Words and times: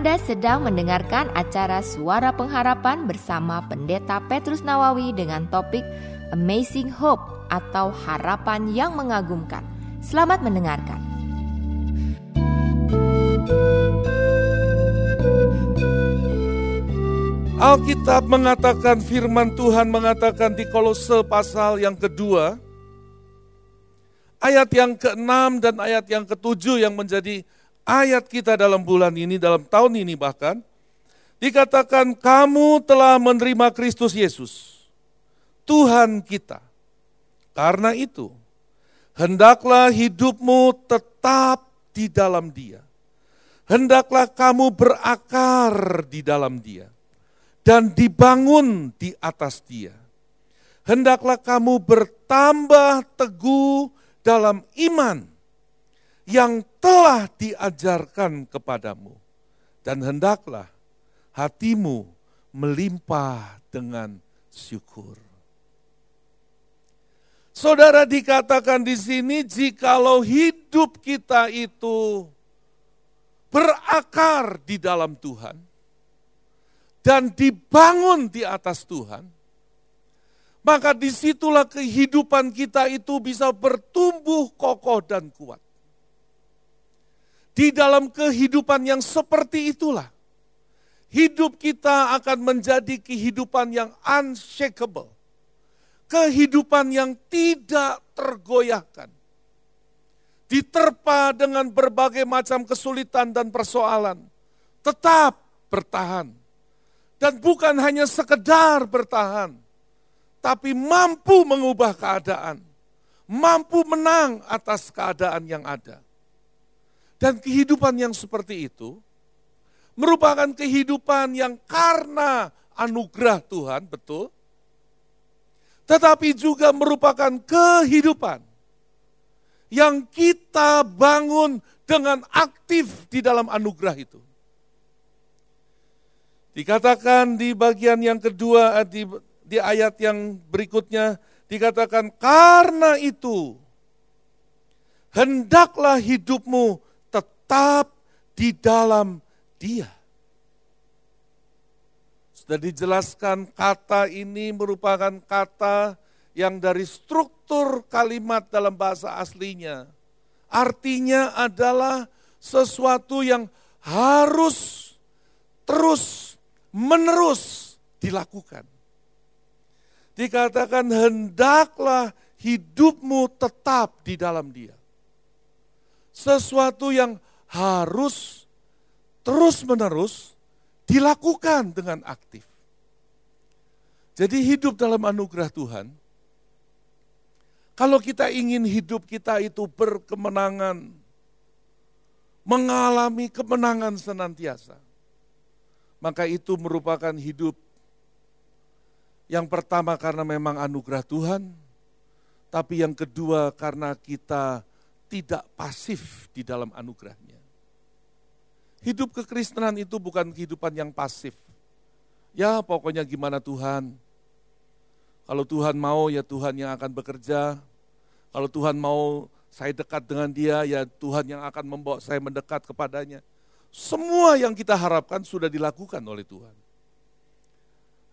Anda 0.00 0.16
sedang 0.16 0.64
mendengarkan 0.64 1.28
acara 1.36 1.84
Suara 1.84 2.32
Pengharapan 2.32 3.04
bersama 3.04 3.60
Pendeta 3.68 4.16
Petrus 4.32 4.64
Nawawi 4.64 5.12
dengan 5.12 5.44
topik 5.52 5.84
Amazing 6.32 6.88
Hope 6.88 7.20
atau 7.52 7.92
Harapan 7.92 8.72
yang 8.72 8.96
Mengagumkan. 8.96 9.60
Selamat 10.00 10.40
mendengarkan. 10.40 10.96
Alkitab 17.60 18.24
mengatakan 18.24 19.04
firman 19.04 19.52
Tuhan 19.52 19.92
mengatakan 19.92 20.56
di 20.56 20.64
Kolose 20.72 21.20
pasal 21.28 21.76
yang 21.76 21.92
kedua 21.92 22.56
ayat 24.40 24.68
yang 24.72 24.96
ke-6 24.96 25.60
dan 25.60 25.76
ayat 25.76 26.08
yang 26.08 26.24
ke-7 26.24 26.88
yang 26.88 26.96
menjadi 26.96 27.44
ayat 27.84 28.26
kita 28.26 28.56
dalam 28.58 28.82
bulan 28.82 29.14
ini, 29.14 29.36
dalam 29.36 29.64
tahun 29.64 30.02
ini 30.04 30.14
bahkan, 30.14 30.60
dikatakan 31.40 32.12
kamu 32.14 32.84
telah 32.84 33.16
menerima 33.16 33.72
Kristus 33.72 34.12
Yesus, 34.12 34.84
Tuhan 35.64 36.20
kita. 36.20 36.60
Karena 37.56 37.92
itu, 37.96 38.30
hendaklah 39.16 39.90
hidupmu 39.90 40.86
tetap 40.86 41.66
di 41.90 42.06
dalam 42.06 42.52
dia. 42.52 42.80
Hendaklah 43.70 44.26
kamu 44.26 44.74
berakar 44.74 46.02
di 46.10 46.26
dalam 46.26 46.58
dia 46.58 46.90
dan 47.62 47.94
dibangun 47.94 48.90
di 48.98 49.14
atas 49.22 49.62
dia. 49.62 49.94
Hendaklah 50.82 51.38
kamu 51.38 51.78
bertambah 51.78 53.06
teguh 53.14 53.94
dalam 54.26 54.66
iman 54.74 55.29
yang 56.30 56.62
telah 56.78 57.26
diajarkan 57.34 58.46
kepadamu. 58.46 59.18
Dan 59.82 60.06
hendaklah 60.06 60.70
hatimu 61.34 62.06
melimpah 62.54 63.58
dengan 63.68 64.22
syukur. 64.54 65.18
Saudara 67.50 68.08
dikatakan 68.08 68.86
di 68.86 68.96
sini, 68.96 69.44
jikalau 69.44 70.24
hidup 70.24 71.02
kita 71.02 71.50
itu 71.52 72.24
berakar 73.50 74.62
di 74.62 74.78
dalam 74.78 75.18
Tuhan 75.18 75.58
dan 77.04 77.32
dibangun 77.32 78.30
di 78.30 78.46
atas 78.46 78.86
Tuhan, 78.86 79.26
maka 80.60 80.92
di 80.92 81.08
situlah 81.08 81.66
kehidupan 81.66 82.52
kita 82.52 82.88
itu 82.88 83.18
bisa 83.20 83.50
bertumbuh 83.52 84.52
kokoh 84.56 85.00
dan 85.04 85.32
kuat. 85.32 85.60
Di 87.60 87.68
dalam 87.76 88.08
kehidupan 88.08 88.88
yang 88.88 89.04
seperti 89.04 89.76
itulah, 89.76 90.08
hidup 91.12 91.60
kita 91.60 92.16
akan 92.16 92.40
menjadi 92.40 92.96
kehidupan 92.96 93.68
yang 93.76 93.92
unshakable. 94.00 95.12
Kehidupan 96.08 96.88
yang 96.88 97.12
tidak 97.28 98.00
tergoyahkan. 98.16 99.12
Diterpa 100.48 101.36
dengan 101.36 101.68
berbagai 101.68 102.24
macam 102.24 102.64
kesulitan 102.64 103.36
dan 103.36 103.52
persoalan. 103.52 104.24
Tetap 104.80 105.36
bertahan. 105.68 106.32
Dan 107.20 107.44
bukan 107.44 107.76
hanya 107.76 108.08
sekedar 108.08 108.88
bertahan, 108.88 109.52
tapi 110.40 110.72
mampu 110.72 111.44
mengubah 111.44 111.92
keadaan, 111.92 112.64
mampu 113.28 113.84
menang 113.84 114.40
atas 114.48 114.88
keadaan 114.88 115.44
yang 115.44 115.60
ada. 115.68 116.00
Dan 117.20 117.36
kehidupan 117.36 118.00
yang 118.00 118.16
seperti 118.16 118.72
itu 118.72 118.96
merupakan 119.92 120.48
kehidupan 120.56 121.36
yang 121.36 121.60
karena 121.68 122.48
anugerah 122.72 123.44
Tuhan, 123.44 123.84
betul. 123.84 124.32
Tetapi 125.84 126.32
juga 126.32 126.72
merupakan 126.72 127.28
kehidupan 127.28 128.40
yang 129.68 130.08
kita 130.08 130.80
bangun 130.80 131.60
dengan 131.84 132.24
aktif 132.32 133.04
di 133.12 133.20
dalam 133.20 133.52
anugerah 133.52 134.00
itu. 134.00 134.20
Dikatakan 136.56 137.36
di 137.36 137.52
bagian 137.52 138.00
yang 138.00 138.18
kedua, 138.18 138.80
di, 138.88 139.04
di 139.44 139.60
ayat 139.60 140.00
yang 140.00 140.40
berikutnya, 140.50 141.20
dikatakan 141.46 142.10
karena 142.16 142.98
itu, 142.98 143.58
hendaklah 145.14 145.98
hidupmu 145.98 146.89
tetap 147.50 147.90
di 148.38 148.54
dalam 148.54 149.18
dia. 149.58 149.90
Sudah 152.30 152.62
dijelaskan 152.62 153.50
kata 153.50 154.06
ini 154.06 154.54
merupakan 154.54 155.18
kata 155.18 155.98
yang 156.30 156.62
dari 156.62 156.86
struktur 156.86 157.82
kalimat 157.90 158.46
dalam 158.46 158.70
bahasa 158.78 159.18
aslinya. 159.18 159.90
Artinya 160.46 161.34
adalah 161.34 162.06
sesuatu 162.38 163.26
yang 163.26 163.50
harus 163.82 164.94
terus 165.66 166.38
menerus 166.70 167.74
dilakukan. 167.98 168.62
Dikatakan 170.14 170.86
hendaklah 170.86 172.14
hidupmu 172.38 173.26
tetap 173.42 174.06
di 174.06 174.14
dalam 174.14 174.54
dia. 174.54 174.78
Sesuatu 176.14 176.94
yang 176.94 177.18
harus 177.50 178.46
terus-menerus 179.26 180.38
dilakukan 180.86 181.74
dengan 181.74 181.98
aktif. 182.06 182.46
Jadi 184.14 184.38
hidup 184.42 184.78
dalam 184.78 185.02
anugerah 185.02 185.50
Tuhan, 185.50 185.90
kalau 187.74 187.98
kita 187.98 188.28
ingin 188.28 188.62
hidup 188.62 189.08
kita 189.08 189.40
itu 189.40 189.64
berkemenangan, 189.66 190.92
mengalami 192.46 193.26
kemenangan 193.32 193.96
senantiasa, 193.96 194.76
maka 195.98 196.28
itu 196.28 196.54
merupakan 196.60 197.14
hidup 197.16 197.56
yang 199.30 199.46
pertama 199.46 199.94
karena 199.94 200.26
memang 200.26 200.58
anugerah 200.58 201.06
Tuhan, 201.06 201.54
tapi 202.50 202.82
yang 202.82 202.92
kedua 202.92 203.54
karena 203.54 203.94
kita 203.94 204.66
tidak 205.06 205.46
pasif 205.54 206.26
di 206.34 206.42
dalam 206.42 206.74
anugerahnya. 206.74 207.29
Hidup 208.80 209.12
kekristenan 209.12 209.76
itu 209.76 210.00
bukan 210.00 210.32
kehidupan 210.32 210.72
yang 210.72 210.88
pasif. 210.88 211.36
Ya 212.32 212.64
pokoknya 212.64 213.04
gimana 213.04 213.36
Tuhan. 213.36 213.92
Kalau 215.28 215.44
Tuhan 215.44 215.76
mau 215.76 216.08
ya 216.08 216.24
Tuhan 216.24 216.56
yang 216.56 216.72
akan 216.72 216.90
bekerja. 216.96 217.60
Kalau 218.32 218.48
Tuhan 218.48 218.80
mau 218.80 219.28
saya 219.52 219.74
dekat 219.74 220.06
dengan 220.06 220.30
dia 220.32 220.64
ya 220.64 220.86
Tuhan 220.86 221.26
yang 221.28 221.42
akan 221.44 221.64
membawa 221.66 221.98
saya 222.00 222.22
mendekat 222.22 222.64
kepadanya. 222.64 223.20
Semua 223.70 224.34
yang 224.40 224.56
kita 224.56 224.74
harapkan 224.74 225.22
sudah 225.22 225.46
dilakukan 225.52 226.00
oleh 226.02 226.24
Tuhan. 226.24 226.56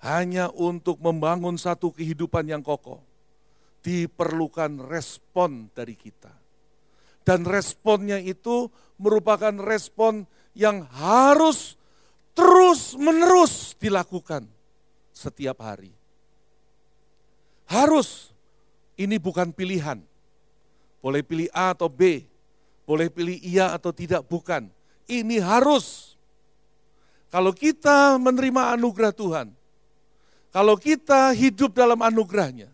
Hanya 0.04 0.54
untuk 0.54 1.02
membangun 1.02 1.58
satu 1.58 1.90
kehidupan 1.90 2.46
yang 2.46 2.62
kokoh. 2.62 3.02
Diperlukan 3.82 4.84
respon 4.84 5.72
dari 5.74 5.96
kita. 5.98 6.30
Dan 7.26 7.48
responnya 7.48 8.22
itu 8.22 8.70
merupakan 9.02 9.54
respon 9.58 10.30
yang 10.58 10.90
harus 10.90 11.78
terus-menerus 12.34 13.78
dilakukan 13.78 14.50
setiap 15.14 15.62
hari. 15.62 15.94
Harus, 17.70 18.34
ini 18.98 19.22
bukan 19.22 19.54
pilihan. 19.54 20.02
Boleh 20.98 21.22
pilih 21.22 21.46
A 21.54 21.78
atau 21.78 21.86
B, 21.86 22.26
boleh 22.90 23.14
pilih 23.14 23.38
iya 23.46 23.78
atau 23.78 23.94
tidak, 23.94 24.26
bukan. 24.26 24.66
Ini 25.06 25.38
harus. 25.38 26.18
Kalau 27.30 27.54
kita 27.54 28.18
menerima 28.18 28.74
anugerah 28.74 29.14
Tuhan, 29.14 29.48
kalau 30.50 30.74
kita 30.74 31.38
hidup 31.38 31.76
dalam 31.76 32.02
anugerahnya, 32.02 32.72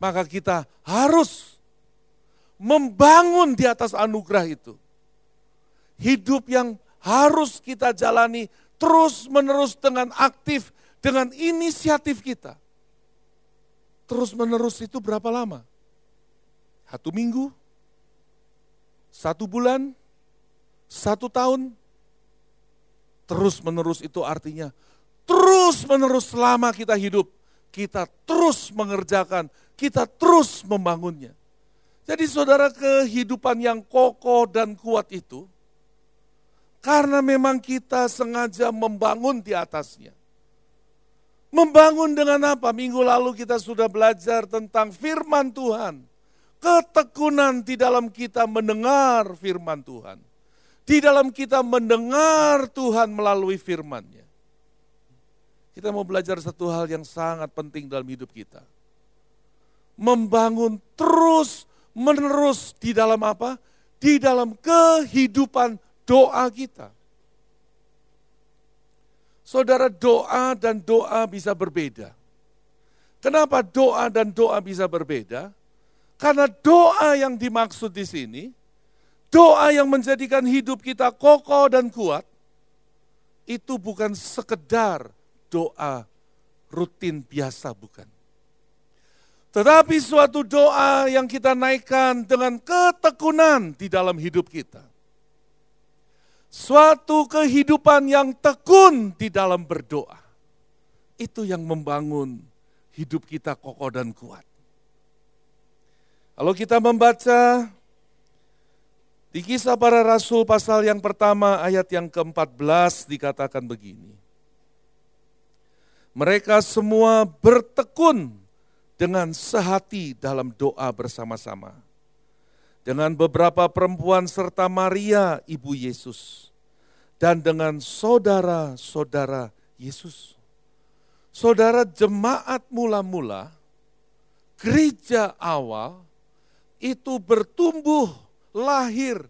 maka 0.00 0.24
kita 0.24 0.64
harus 0.86 1.60
membangun 2.56 3.58
di 3.58 3.66
atas 3.66 3.92
anugerah 3.92 4.46
itu. 4.46 4.78
Hidup 5.98 6.46
yang 6.46 6.78
harus 7.02 7.58
kita 7.58 7.90
jalani 7.90 8.46
terus 8.78 9.26
menerus 9.26 9.74
dengan 9.74 10.10
aktif, 10.16 10.70
dengan 11.02 11.28
inisiatif 11.34 12.22
kita. 12.22 12.54
Terus 14.06 14.32
menerus 14.32 14.78
itu 14.82 15.02
berapa 15.02 15.28
lama? 15.28 15.66
Satu 16.86 17.10
minggu? 17.10 17.50
Satu 19.12 19.44
bulan? 19.50 19.92
Satu 20.86 21.26
tahun? 21.26 21.74
Terus 23.26 23.60
menerus 23.64 24.04
itu 24.04 24.20
artinya 24.22 24.70
terus 25.26 25.86
menerus 25.86 26.30
selama 26.30 26.74
kita 26.74 26.98
hidup, 26.98 27.30
kita 27.70 28.06
terus 28.26 28.68
mengerjakan, 28.74 29.48
kita 29.78 30.06
terus 30.06 30.60
membangunnya. 30.66 31.32
Jadi 32.02 32.26
saudara 32.26 32.68
kehidupan 32.68 33.62
yang 33.62 33.78
kokoh 33.86 34.50
dan 34.50 34.74
kuat 34.74 35.06
itu 35.14 35.46
Karena 36.82 37.22
memang 37.22 37.62
kita 37.62 38.10
sengaja 38.10 38.74
membangun 38.74 39.38
di 39.38 39.54
atasnya. 39.54 40.10
Membangun 41.54 42.18
dengan 42.18 42.58
apa? 42.58 42.74
Minggu 42.74 42.98
lalu 43.06 43.38
kita 43.38 43.62
sudah 43.62 43.86
belajar 43.86 44.50
tentang 44.50 44.90
firman 44.90 45.54
Tuhan. 45.54 46.02
Ketekunan 46.58 47.62
di 47.62 47.78
dalam 47.78 48.10
kita 48.10 48.50
mendengar 48.50 49.30
firman 49.38 49.78
Tuhan. 49.86 50.18
Di 50.82 50.98
dalam 50.98 51.30
kita 51.30 51.62
mendengar 51.62 52.66
Tuhan 52.66 53.14
melalui 53.14 53.54
firman-Nya. 53.62 54.26
Kita 55.78 55.94
mau 55.94 56.02
belajar 56.02 56.42
satu 56.42 56.66
hal 56.66 56.90
yang 56.90 57.06
sangat 57.06 57.54
penting 57.54 57.86
dalam 57.86 58.04
hidup 58.10 58.34
kita. 58.34 58.66
Membangun 59.94 60.82
terus 60.98 61.70
menerus 61.94 62.74
di 62.74 62.90
dalam 62.90 63.22
apa? 63.22 63.54
Di 64.02 64.18
dalam 64.18 64.58
kehidupan 64.58 65.78
doa 66.12 66.44
kita. 66.52 66.92
Saudara, 69.40 69.88
doa 69.88 70.52
dan 70.52 70.76
doa 70.76 71.24
bisa 71.24 71.56
berbeda. 71.56 72.12
Kenapa 73.24 73.64
doa 73.64 74.12
dan 74.12 74.28
doa 74.28 74.60
bisa 74.60 74.84
berbeda? 74.84 75.48
Karena 76.20 76.44
doa 76.48 77.16
yang 77.16 77.32
dimaksud 77.40 77.88
di 77.96 78.04
sini, 78.04 78.44
doa 79.32 79.72
yang 79.72 79.88
menjadikan 79.88 80.44
hidup 80.44 80.84
kita 80.84 81.08
kokoh 81.08 81.72
dan 81.72 81.88
kuat, 81.88 82.28
itu 83.48 83.80
bukan 83.80 84.12
sekedar 84.12 85.08
doa 85.48 86.04
rutin 86.68 87.24
biasa, 87.24 87.72
bukan. 87.72 88.06
Tetapi 89.52 89.96
suatu 90.00 90.44
doa 90.44 91.08
yang 91.12 91.28
kita 91.28 91.52
naikkan 91.52 92.24
dengan 92.24 92.56
ketekunan 92.56 93.76
di 93.76 93.88
dalam 93.92 94.16
hidup 94.16 94.48
kita 94.48 94.91
suatu 96.52 97.24
kehidupan 97.24 98.12
yang 98.12 98.36
tekun 98.36 99.16
di 99.16 99.32
dalam 99.32 99.64
berdoa. 99.64 100.20
Itu 101.16 101.48
yang 101.48 101.64
membangun 101.64 102.44
hidup 102.92 103.24
kita 103.24 103.56
kokoh 103.56 103.88
dan 103.88 104.12
kuat. 104.12 104.44
Kalau 106.36 106.52
kita 106.52 106.76
membaca 106.76 107.72
di 109.32 109.40
kisah 109.40 109.80
para 109.80 110.04
rasul 110.04 110.44
pasal 110.44 110.84
yang 110.84 111.00
pertama 111.00 111.64
ayat 111.64 111.88
yang 111.88 112.04
ke-14 112.12 113.08
dikatakan 113.08 113.64
begini. 113.64 114.12
Mereka 116.12 116.60
semua 116.60 117.24
bertekun 117.24 118.36
dengan 119.00 119.32
sehati 119.32 120.12
dalam 120.12 120.52
doa 120.52 120.92
bersama-sama 120.92 121.72
dengan 122.82 123.14
beberapa 123.14 123.70
perempuan 123.70 124.26
serta 124.26 124.66
Maria 124.66 125.38
ibu 125.46 125.74
Yesus 125.74 126.50
dan 127.22 127.38
dengan 127.38 127.78
saudara-saudara 127.78 129.54
Yesus. 129.78 130.34
Saudara 131.32 131.86
jemaat 131.86 132.66
mula-mula, 132.68 133.54
gereja 134.58 135.32
awal 135.40 136.02
itu 136.82 137.16
bertumbuh 137.22 138.10
lahir 138.52 139.24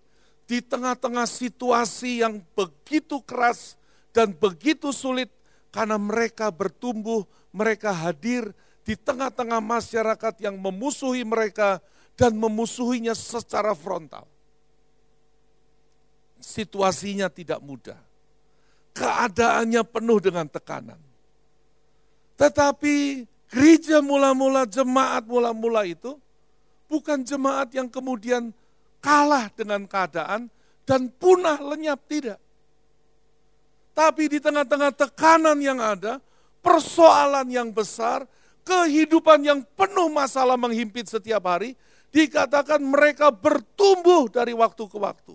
di 0.49 0.59
tengah-tengah 0.59 1.29
situasi 1.29 2.25
yang 2.25 2.43
begitu 2.57 3.23
keras 3.23 3.79
dan 4.11 4.35
begitu 4.35 4.91
sulit 4.91 5.31
karena 5.71 5.97
mereka 5.97 6.51
bertumbuh, 6.53 7.25
mereka 7.55 7.93
hadir 7.93 8.51
di 8.83 8.99
tengah-tengah 8.99 9.63
masyarakat 9.63 10.35
yang 10.43 10.59
memusuhi 10.59 11.23
mereka 11.23 11.79
dan 12.17 12.37
memusuhinya 12.37 13.17
secara 13.17 13.73
frontal. 13.73 14.29
Situasinya 16.43 17.31
tidak 17.31 17.63
mudah. 17.63 17.99
Keadaannya 18.93 19.83
penuh 19.89 20.19
dengan 20.21 20.45
tekanan. 20.51 21.01
Tetapi 22.37 23.25
gereja 23.49 24.03
mula-mula, 24.03 24.67
jemaat 24.67 25.25
mula-mula 25.25 25.87
itu 25.87 26.19
bukan 26.91 27.25
jemaat 27.25 27.73
yang 27.73 27.89
kemudian 27.89 28.53
kalah 29.01 29.49
dengan 29.55 29.87
keadaan 29.89 30.53
dan 30.83 31.09
punah 31.09 31.57
lenyap, 31.63 32.03
tidak. 32.11 32.43
Tapi 33.93 34.29
di 34.29 34.39
tengah-tengah 34.41 34.93
tekanan 34.93 35.57
yang 35.61 35.79
ada, 35.79 36.19
persoalan 36.65 37.47
yang 37.49 37.69
besar, 37.71 38.25
kehidupan 38.65 39.45
yang 39.45 39.61
penuh 39.77 40.09
masalah 40.09 40.57
menghimpit 40.57 41.09
setiap 41.09 41.45
hari, 41.45 41.77
dikatakan 42.13 42.79
mereka 42.79 43.33
bertumbuh 43.33 44.29
dari 44.29 44.53
waktu 44.53 44.85
ke 44.87 44.99
waktu. 45.01 45.35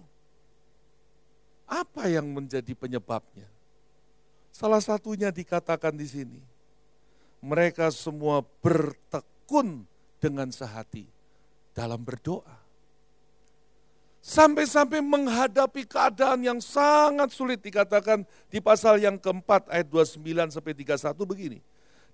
Apa 1.68 2.08
yang 2.08 2.32
menjadi 2.32 2.72
penyebabnya? 2.78 3.50
Salah 4.56 4.80
satunya 4.80 5.34
dikatakan 5.34 5.98
di 5.98 6.08
sini. 6.08 6.40
Mereka 7.44 7.92
semua 7.94 8.42
bertekun 8.42 9.86
dengan 10.18 10.50
sehati 10.50 11.06
dalam 11.76 12.02
berdoa. 12.02 12.66
Sampai-sampai 14.24 15.00
menghadapi 15.00 15.86
keadaan 15.86 16.42
yang 16.44 16.60
sangat 16.60 17.32
sulit 17.32 17.62
dikatakan 17.62 18.26
di 18.50 18.60
pasal 18.60 18.98
yang 18.98 19.16
keempat 19.22 19.70
ayat 19.70 19.88
29 19.88 20.52
sampai 20.52 20.74
31 20.74 21.16
begini. 21.24 21.60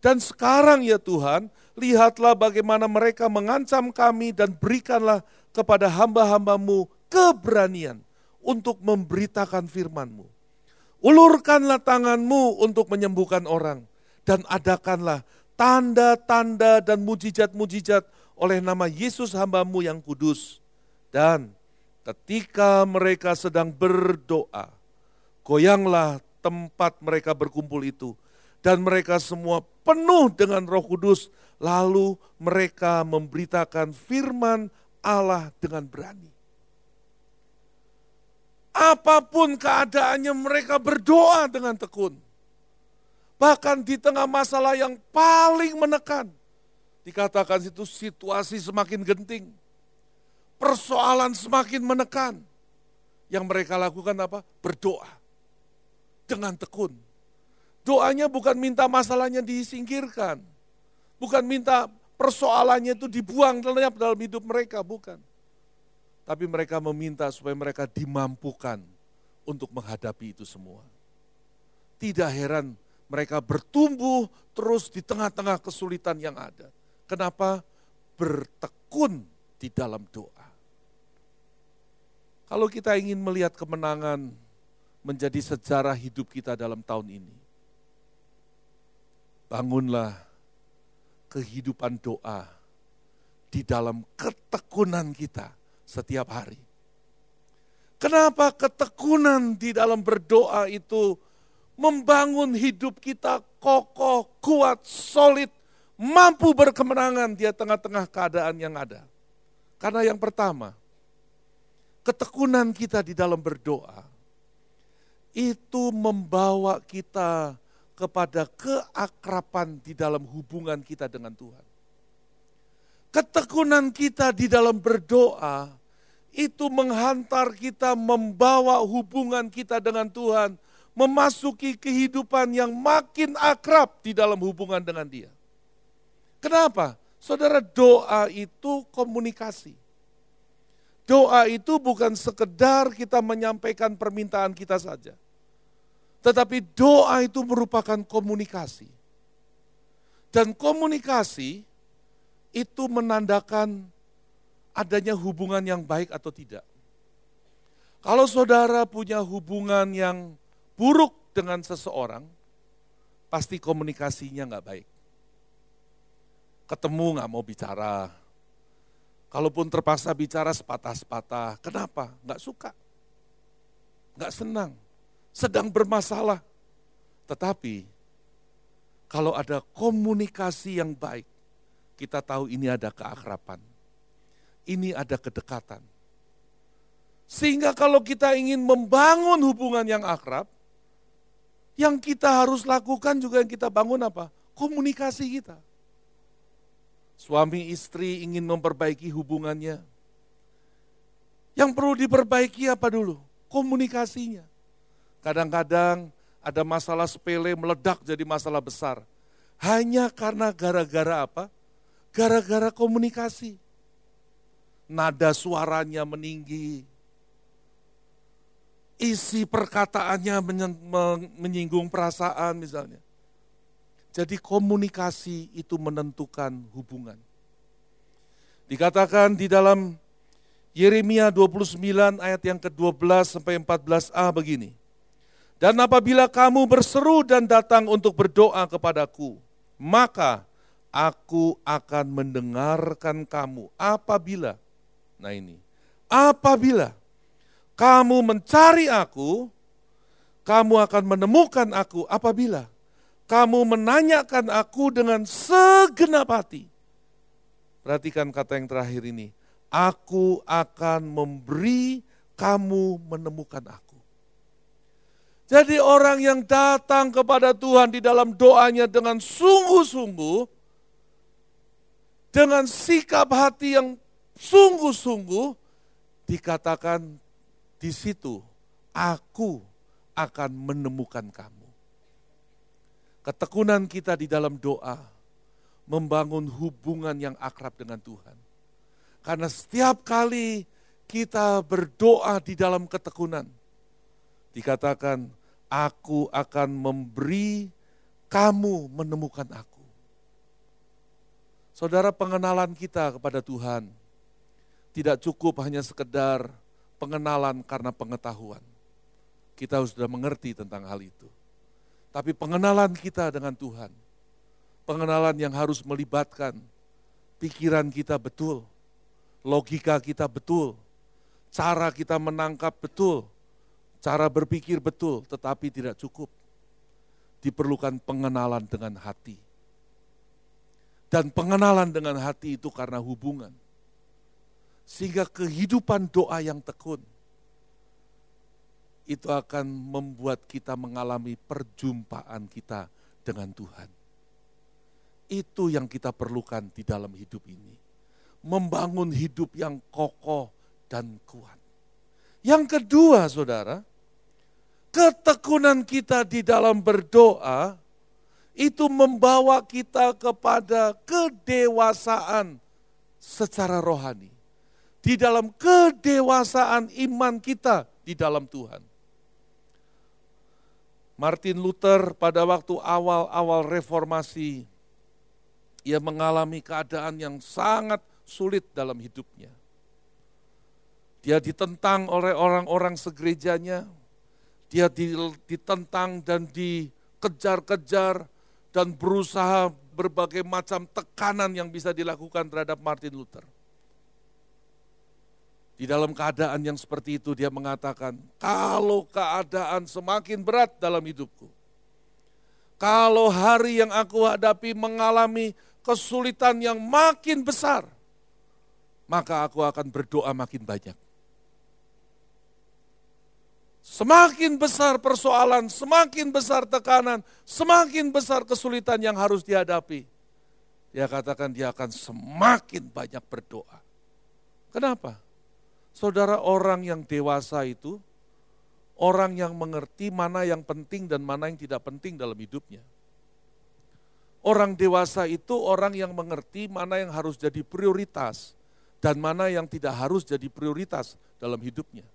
Dan 0.04 0.20
sekarang 0.20 0.84
ya 0.84 1.00
Tuhan, 1.00 1.48
lihatlah 1.80 2.36
bagaimana 2.36 2.92
mereka 2.92 3.32
mengancam 3.32 3.88
kami 3.88 4.36
dan 4.36 4.52
berikanlah 4.52 5.24
kepada 5.56 5.88
hamba-hambamu 5.88 6.92
keberanian 7.08 8.04
untuk 8.44 8.84
memberitakan 8.84 9.64
firmanmu. 9.64 10.28
Ulurkanlah 11.00 11.80
tanganmu 11.80 12.60
untuk 12.60 12.92
menyembuhkan 12.92 13.48
orang 13.48 13.88
dan 14.28 14.44
adakanlah 14.52 15.24
tanda-tanda 15.56 16.84
dan 16.84 17.00
mujizat-mujizat 17.08 18.04
oleh 18.36 18.60
nama 18.60 18.92
Yesus 18.92 19.32
hambamu 19.32 19.88
yang 19.88 20.04
kudus. 20.04 20.60
Dan 21.16 21.56
ketika 22.04 22.84
mereka 22.84 23.40
sedang 23.40 23.72
berdoa, 23.72 24.68
goyanglah 25.48 26.20
tempat 26.44 27.00
mereka 27.00 27.32
berkumpul 27.32 27.88
itu 27.88 28.12
dan 28.63 28.80
mereka 28.80 29.19
semua 29.19 29.60
penuh 29.83 30.32
dengan 30.32 30.63
Roh 30.63 30.88
Kudus, 30.88 31.27
lalu 31.60 32.15
mereka 32.39 33.03
memberitakan 33.03 33.91
firman 33.91 34.72
Allah 35.03 35.51
dengan 35.60 35.84
berani. 35.84 36.32
Apa 38.74 39.22
pun 39.22 39.60
keadaannya 39.60 40.34
mereka 40.34 40.79
berdoa 40.79 41.46
dengan 41.51 41.75
tekun. 41.77 42.17
Bahkan 43.38 43.84
di 43.84 44.00
tengah 44.00 44.25
masalah 44.25 44.74
yang 44.79 44.96
paling 45.12 45.75
menekan. 45.77 46.32
Dikatakan 47.03 47.67
itu 47.67 47.84
situasi 47.84 48.63
semakin 48.63 49.03
genting. 49.03 49.51
Persoalan 50.55 51.36
semakin 51.36 51.84
menekan. 51.84 52.39
Yang 53.27 53.43
mereka 53.43 53.75
lakukan 53.75 54.15
apa? 54.24 54.39
Berdoa. 54.63 55.12
Dengan 56.24 56.55
tekun 56.55 57.02
Doanya 57.84 58.32
bukan 58.32 58.56
minta 58.56 58.88
masalahnya 58.88 59.44
disingkirkan. 59.44 60.40
Bukan 61.20 61.44
minta 61.44 61.92
persoalannya 62.16 62.96
itu 62.96 63.12
dibuang 63.12 63.60
lenyap 63.60 64.00
dalam 64.00 64.16
hidup 64.16 64.44
mereka, 64.48 64.80
bukan. 64.80 65.20
Tapi 66.24 66.48
mereka 66.48 66.80
meminta 66.80 67.28
supaya 67.36 67.52
mereka 67.52 67.84
dimampukan 67.84 68.80
untuk 69.44 69.68
menghadapi 69.75 70.32
itu 70.32 70.48
semua. 70.48 70.80
Tidak 72.00 72.28
heran 72.32 72.75
mereka 73.12 73.44
bertumbuh 73.44 74.32
terus 74.56 74.88
di 74.88 75.04
tengah-tengah 75.04 75.60
kesulitan 75.60 76.16
yang 76.24 76.40
ada. 76.40 76.72
Kenapa? 77.04 77.60
Bertekun 78.16 79.28
di 79.60 79.68
dalam 79.68 80.08
doa. 80.08 80.48
Kalau 82.48 82.72
kita 82.72 82.96
ingin 82.96 83.20
melihat 83.20 83.52
kemenangan 83.52 84.32
menjadi 85.04 85.40
sejarah 85.44 85.98
hidup 85.98 86.32
kita 86.32 86.56
dalam 86.56 86.80
tahun 86.80 87.20
ini, 87.20 87.43
Bangunlah 89.53 90.17
kehidupan 91.29 92.01
doa 92.01 92.50
di 93.53 93.62
dalam 93.62 94.01
ketekunan 94.17 95.13
kita 95.13 95.53
setiap 95.86 96.33
hari. 96.33 96.57
Kenapa 98.01 98.50
ketekunan 98.50 99.53
di 99.53 99.69
dalam 99.69 100.01
berdoa 100.01 100.65
itu 100.65 101.13
membangun 101.77 102.57
hidup 102.57 102.98
kita 102.98 103.45
kokoh, 103.62 104.25
kuat, 104.41 104.81
solid, 104.89 105.53
mampu 106.01 106.50
berkemenangan 106.57 107.38
di 107.38 107.45
tengah-tengah 107.45 108.10
keadaan 108.10 108.57
yang 108.57 108.74
ada? 108.74 109.05
Karena 109.77 110.01
yang 110.01 110.17
pertama, 110.17 110.74
ketekunan 112.01 112.74
kita 112.74 113.05
di 113.05 113.13
dalam 113.13 113.38
berdoa 113.38 114.01
itu 115.38 115.93
membawa 115.93 116.81
kita 116.81 117.53
kepada 117.94 118.50
keakrapan 118.50 119.78
di 119.82 119.94
dalam 119.94 120.26
hubungan 120.30 120.82
kita 120.82 121.06
dengan 121.06 121.34
Tuhan. 121.34 121.66
Ketekunan 123.14 123.94
kita 123.94 124.34
di 124.34 124.50
dalam 124.50 124.82
berdoa 124.82 125.70
itu 126.34 126.66
menghantar 126.74 127.54
kita 127.54 127.94
membawa 127.94 128.82
hubungan 128.82 129.46
kita 129.54 129.78
dengan 129.78 130.10
Tuhan 130.10 130.58
memasuki 130.98 131.78
kehidupan 131.78 132.54
yang 132.54 132.74
makin 132.74 133.38
akrab 133.38 134.02
di 134.02 134.18
dalam 134.18 134.38
hubungan 134.42 134.82
dengan 134.82 135.06
Dia. 135.06 135.30
Kenapa? 136.42 136.98
Saudara, 137.22 137.62
doa 137.62 138.28
itu 138.34 138.84
komunikasi. 138.92 139.78
Doa 141.04 141.48
itu 141.48 141.80
bukan 141.80 142.16
sekedar 142.16 142.92
kita 142.92 143.20
menyampaikan 143.20 143.94
permintaan 143.96 144.52
kita 144.56 144.76
saja. 144.80 145.16
Tetapi 146.24 146.63
doa 146.72 147.20
itu 147.20 147.44
merupakan 147.44 148.00
komunikasi. 148.00 148.88
Dan 150.32 150.56
komunikasi 150.56 151.68
itu 152.56 152.84
menandakan 152.88 153.86
adanya 154.74 155.13
hubungan 155.13 155.62
yang 155.62 155.84
baik 155.84 156.10
atau 156.10 156.32
tidak. 156.32 156.63
Kalau 158.00 158.25
saudara 158.25 158.88
punya 158.88 159.20
hubungan 159.22 159.86
yang 159.92 160.34
buruk 160.80 161.13
dengan 161.36 161.62
seseorang, 161.62 162.25
pasti 163.27 163.60
komunikasinya 163.62 164.48
nggak 164.50 164.65
baik. 164.65 164.88
Ketemu 166.68 167.06
nggak 167.20 167.30
mau 167.30 167.44
bicara. 167.44 168.10
Kalaupun 169.27 169.65
terpaksa 169.68 170.13
bicara 170.13 170.53
sepatah-sepatah, 170.53 171.58
kenapa? 171.60 172.13
Nggak 172.22 172.42
suka. 172.42 172.72
Nggak 174.13 174.34
senang. 174.34 174.83
Sedang 175.34 175.68
bermasalah. 175.68 176.40
Tetapi, 177.25 177.90
kalau 179.10 179.34
ada 179.34 179.60
komunikasi 179.74 180.78
yang 180.78 180.94
baik, 180.94 181.25
kita 181.98 182.22
tahu 182.22 182.48
ini 182.48 182.70
ada 182.70 182.94
keakraban 182.94 183.60
ini 184.68 184.96
ada 184.96 185.20
kedekatan. 185.20 185.84
Sehingga 187.28 187.74
kalau 187.74 188.04
kita 188.04 188.36
ingin 188.38 188.62
membangun 188.62 189.40
hubungan 189.42 189.84
yang 189.88 190.04
akrab, 190.06 190.46
yang 191.74 191.98
kita 191.98 192.30
harus 192.30 192.62
lakukan 192.68 193.18
juga 193.18 193.42
yang 193.42 193.50
kita 193.50 193.68
bangun 193.72 194.06
apa? 194.06 194.30
Komunikasi 194.54 195.42
kita. 195.42 195.58
Suami 197.18 197.74
istri 197.74 198.22
ingin 198.22 198.46
memperbaiki 198.46 199.10
hubungannya. 199.10 199.82
Yang 201.58 201.72
perlu 201.74 201.94
diperbaiki 201.98 202.70
apa 202.70 202.94
dulu? 202.94 203.18
Komunikasinya. 203.50 204.46
Kadang-kadang 205.24 206.12
ada 206.44 206.62
masalah 206.68 207.08
sepele 207.08 207.56
meledak 207.56 208.03
jadi 208.03 208.27
masalah 208.27 208.60
besar. 208.60 209.00
Hanya 209.63 210.12
karena 210.12 210.51
gara-gara 210.51 211.24
apa? 211.24 211.48
Gara-gara 212.12 212.70
komunikasi 212.70 213.56
nada 214.94 215.32
suaranya 215.32 216.03
meninggi, 216.03 216.84
isi 219.00 219.48
perkataannya 219.48 220.38
menyinggung 221.39 221.88
perasaan 221.88 222.60
misalnya. 222.60 223.00
Jadi 224.13 224.38
komunikasi 224.38 225.50
itu 225.58 225.74
menentukan 225.82 226.53
hubungan. 226.75 227.18
Dikatakan 228.70 229.34
di 229.34 229.50
dalam 229.50 229.98
Yeremia 230.77 231.34
29 231.34 232.22
ayat 232.22 232.42
yang 232.46 232.62
ke-12 232.62 233.39
sampai 233.39 233.58
14a 233.58 234.30
begini. 234.30 234.83
Dan 235.62 235.79
apabila 235.79 236.27
kamu 236.27 236.67
berseru 236.67 237.24
dan 237.24 237.48
datang 237.48 237.88
untuk 237.88 238.13
berdoa 238.13 238.67
kepadaku, 238.67 239.39
maka 239.79 240.43
aku 240.91 241.55
akan 241.63 242.05
mendengarkan 242.12 243.24
kamu 243.24 243.72
apabila 243.79 244.60
Nah 245.24 245.31
ini, 245.31 245.55
apabila 246.12 246.91
kamu 247.79 248.19
mencari 248.27 248.91
aku, 248.91 249.48
kamu 250.43 250.83
akan 250.83 251.03
menemukan 251.15 251.72
aku 251.72 252.03
apabila 252.12 252.67
kamu 253.24 253.63
menanyakan 253.63 254.51
aku 254.51 254.91
dengan 254.91 255.24
segenap 255.24 256.27
hati. 256.27 256.67
Perhatikan 257.79 258.36
kata 258.36 258.60
yang 258.60 258.67
terakhir 258.67 259.07
ini. 259.07 259.31
Aku 259.72 260.43
akan 260.43 261.01
memberi 261.07 262.03
kamu 262.36 263.00
menemukan 263.07 263.63
aku. 263.65 263.93
Jadi 265.44 265.76
orang 265.78 266.24
yang 266.24 266.40
datang 266.42 267.12
kepada 267.12 267.52
Tuhan 267.52 267.92
di 267.92 268.00
dalam 268.00 268.32
doanya 268.34 268.88
dengan 268.88 269.20
sungguh-sungguh, 269.20 270.40
dengan 272.34 272.64
sikap 272.66 273.30
hati 273.30 273.78
yang 273.78 274.00
sungguh-sungguh 274.40 275.54
dikatakan 276.26 277.20
di 277.78 277.92
situ 277.92 278.40
aku 278.96 279.60
akan 280.16 280.50
menemukan 280.54 281.28
kamu. 281.30 281.68
Ketekunan 283.24 283.88
kita 283.88 284.16
di 284.16 284.28
dalam 284.28 284.56
doa 284.60 285.00
membangun 285.88 286.48
hubungan 286.48 287.16
yang 287.20 287.36
akrab 287.40 287.76
dengan 287.76 288.00
Tuhan. 288.00 288.36
Karena 289.24 289.48
setiap 289.48 290.04
kali 290.04 290.68
kita 291.08 291.64
berdoa 291.64 292.40
di 292.44 292.56
dalam 292.56 292.88
ketekunan, 292.88 293.48
dikatakan, 294.53 295.27
aku 295.67 296.29
akan 296.29 296.69
memberi 296.69 297.74
kamu 298.29 298.89
menemukan 298.93 299.50
aku. 299.50 299.81
Saudara 301.74 302.13
pengenalan 302.13 302.77
kita 302.77 303.17
kepada 303.17 303.41
Tuhan, 303.41 303.89
tidak 304.93 305.17
cukup 305.25 305.57
hanya 305.65 305.81
sekedar 305.81 306.45
pengenalan 307.01 307.65
karena 307.65 307.89
pengetahuan. 307.89 308.62
Kita 309.57 309.81
sudah 309.81 310.05
mengerti 310.05 310.53
tentang 310.53 310.86
hal 310.86 311.01
itu. 311.01 311.25
Tapi 312.13 312.29
pengenalan 312.38 312.93
kita 312.93 313.33
dengan 313.33 313.57
Tuhan, 313.57 313.89
pengenalan 314.86 315.33
yang 315.33 315.50
harus 315.50 315.81
melibatkan 315.81 316.53
pikiran 317.41 317.89
kita 317.89 318.22
betul, 318.22 318.62
logika 319.41 319.98
kita 319.98 320.29
betul, 320.29 320.77
cara 321.50 321.89
kita 321.89 322.22
menangkap 322.22 322.69
betul, 322.77 323.25
cara 324.03 324.27
berpikir 324.27 324.83
betul, 324.83 325.24
tetapi 325.24 325.72
tidak 325.72 325.95
cukup. 325.95 326.27
Diperlukan 327.39 328.00
pengenalan 328.03 328.67
dengan 328.67 329.00
hati. 329.00 329.39
Dan 331.07 331.31
pengenalan 331.31 331.91
dengan 331.91 332.19
hati 332.19 332.60
itu 332.60 332.67
karena 332.67 333.00
hubungan 333.00 333.51
sehingga 334.83 335.24
kehidupan 335.27 336.12
doa 336.12 336.43
yang 336.43 336.60
tekun 336.60 337.00
itu 339.03 339.27
akan 339.27 339.67
membuat 339.67 340.48
kita 340.48 340.79
mengalami 340.79 341.36
perjumpaan 341.36 342.48
kita 342.48 342.88
dengan 343.24 343.51
Tuhan. 343.51 343.89
Itu 345.27 345.67
yang 345.67 345.91
kita 345.91 346.15
perlukan 346.15 346.72
di 346.72 346.88
dalam 346.88 347.12
hidup 347.12 347.43
ini. 347.51 347.75
Membangun 348.43 349.12
hidup 349.12 349.55
yang 349.55 349.79
kokoh 349.91 350.51
dan 350.88 351.19
kuat. 351.27 351.60
Yang 352.43 352.79
kedua, 352.79 353.27
saudara, 353.27 353.83
ketekunan 354.94 355.82
kita 355.82 356.22
di 356.22 356.46
dalam 356.46 356.78
berdoa 356.80 357.76
itu 358.54 358.86
membawa 358.86 359.66
kita 359.66 360.14
kepada 360.14 360.94
kedewasaan 361.10 362.62
secara 363.18 363.82
rohani 363.82 364.30
di 365.04 365.20
dalam 365.20 365.52
kedewasaan 365.52 366.88
iman 367.10 367.36
kita 367.44 367.84
di 368.08 368.16
dalam 368.16 368.48
Tuhan. 368.48 368.80
Martin 371.20 371.60
Luther 371.60 372.16
pada 372.16 372.48
waktu 372.48 372.80
awal-awal 372.80 373.68
reformasi, 373.68 374.66
ia 375.84 376.00
mengalami 376.00 376.64
keadaan 376.64 377.20
yang 377.20 377.36
sangat 377.44 378.00
sulit 378.24 378.64
dalam 378.72 378.98
hidupnya. 378.98 379.52
Dia 381.24 381.40
ditentang 381.40 382.08
oleh 382.08 382.36
orang-orang 382.36 382.96
segerejanya, 382.96 383.88
dia 384.74 384.89
ditentang 385.46 386.18
dan 386.25 386.50
dikejar-kejar 386.50 388.25
dan 388.74 388.89
berusaha 388.89 389.70
berbagai 389.94 390.42
macam 390.42 390.89
tekanan 390.89 391.53
yang 391.53 391.70
bisa 391.70 391.94
dilakukan 391.94 392.50
terhadap 392.50 392.82
Martin 392.82 393.13
Luther. 393.13 393.46
Di 395.77 395.86
dalam 395.86 396.18
keadaan 396.18 396.58
yang 396.65 396.74
seperti 396.74 397.22
itu 397.22 397.38
dia 397.38 397.53
mengatakan, 397.53 398.18
kalau 398.42 399.06
keadaan 399.13 399.86
semakin 399.86 400.42
berat 400.42 400.74
dalam 400.82 401.06
hidupku, 401.06 401.46
kalau 402.82 403.30
hari 403.30 403.77
yang 403.77 403.94
aku 403.94 404.25
hadapi 404.25 404.74
mengalami 404.74 405.53
kesulitan 405.86 406.58
yang 406.58 406.82
makin 406.82 407.46
besar, 407.46 407.86
maka 409.06 409.46
aku 409.46 409.62
akan 409.62 409.86
berdoa 409.94 410.34
makin 410.34 410.65
banyak. 410.65 410.98
Semakin 413.84 414.56
besar 414.56 414.96
persoalan, 414.96 415.68
semakin 415.68 416.32
besar 416.32 416.63
tekanan, 416.63 417.20
semakin 417.44 418.16
besar 418.16 418.48
kesulitan 418.48 418.96
yang 419.04 419.20
harus 419.20 419.44
dihadapi. 419.44 420.08
Dia 420.96 421.04
katakan 421.12 421.52
dia 421.52 421.68
akan 421.68 421.92
semakin 421.92 422.88
banyak 422.88 423.20
berdoa. 423.28 423.84
Kenapa? 424.72 425.20
Saudara 425.92 426.40
orang 426.40 426.88
yang 426.88 427.04
dewasa 427.04 427.68
itu, 427.68 428.00
orang 428.96 429.36
yang 429.36 429.52
mengerti 429.52 430.08
mana 430.16 430.48
yang 430.48 430.63
penting 430.63 431.12
dan 431.12 431.20
mana 431.20 431.52
yang 431.52 431.60
tidak 431.60 431.84
penting 431.84 432.16
dalam 432.16 432.40
hidupnya. 432.40 432.80
Orang 434.48 434.80
dewasa 434.80 435.28
itu 435.28 435.60
orang 435.60 435.92
yang 435.92 436.16
mengerti 436.16 436.72
mana 436.72 437.04
yang 437.04 437.12
harus 437.12 437.36
jadi 437.36 437.68
prioritas 437.68 438.56
dan 439.04 439.20
mana 439.20 439.52
yang 439.52 439.68
tidak 439.68 439.92
harus 439.92 440.24
jadi 440.24 440.48
prioritas 440.48 441.20
dalam 441.36 441.60
hidupnya. 441.60 442.08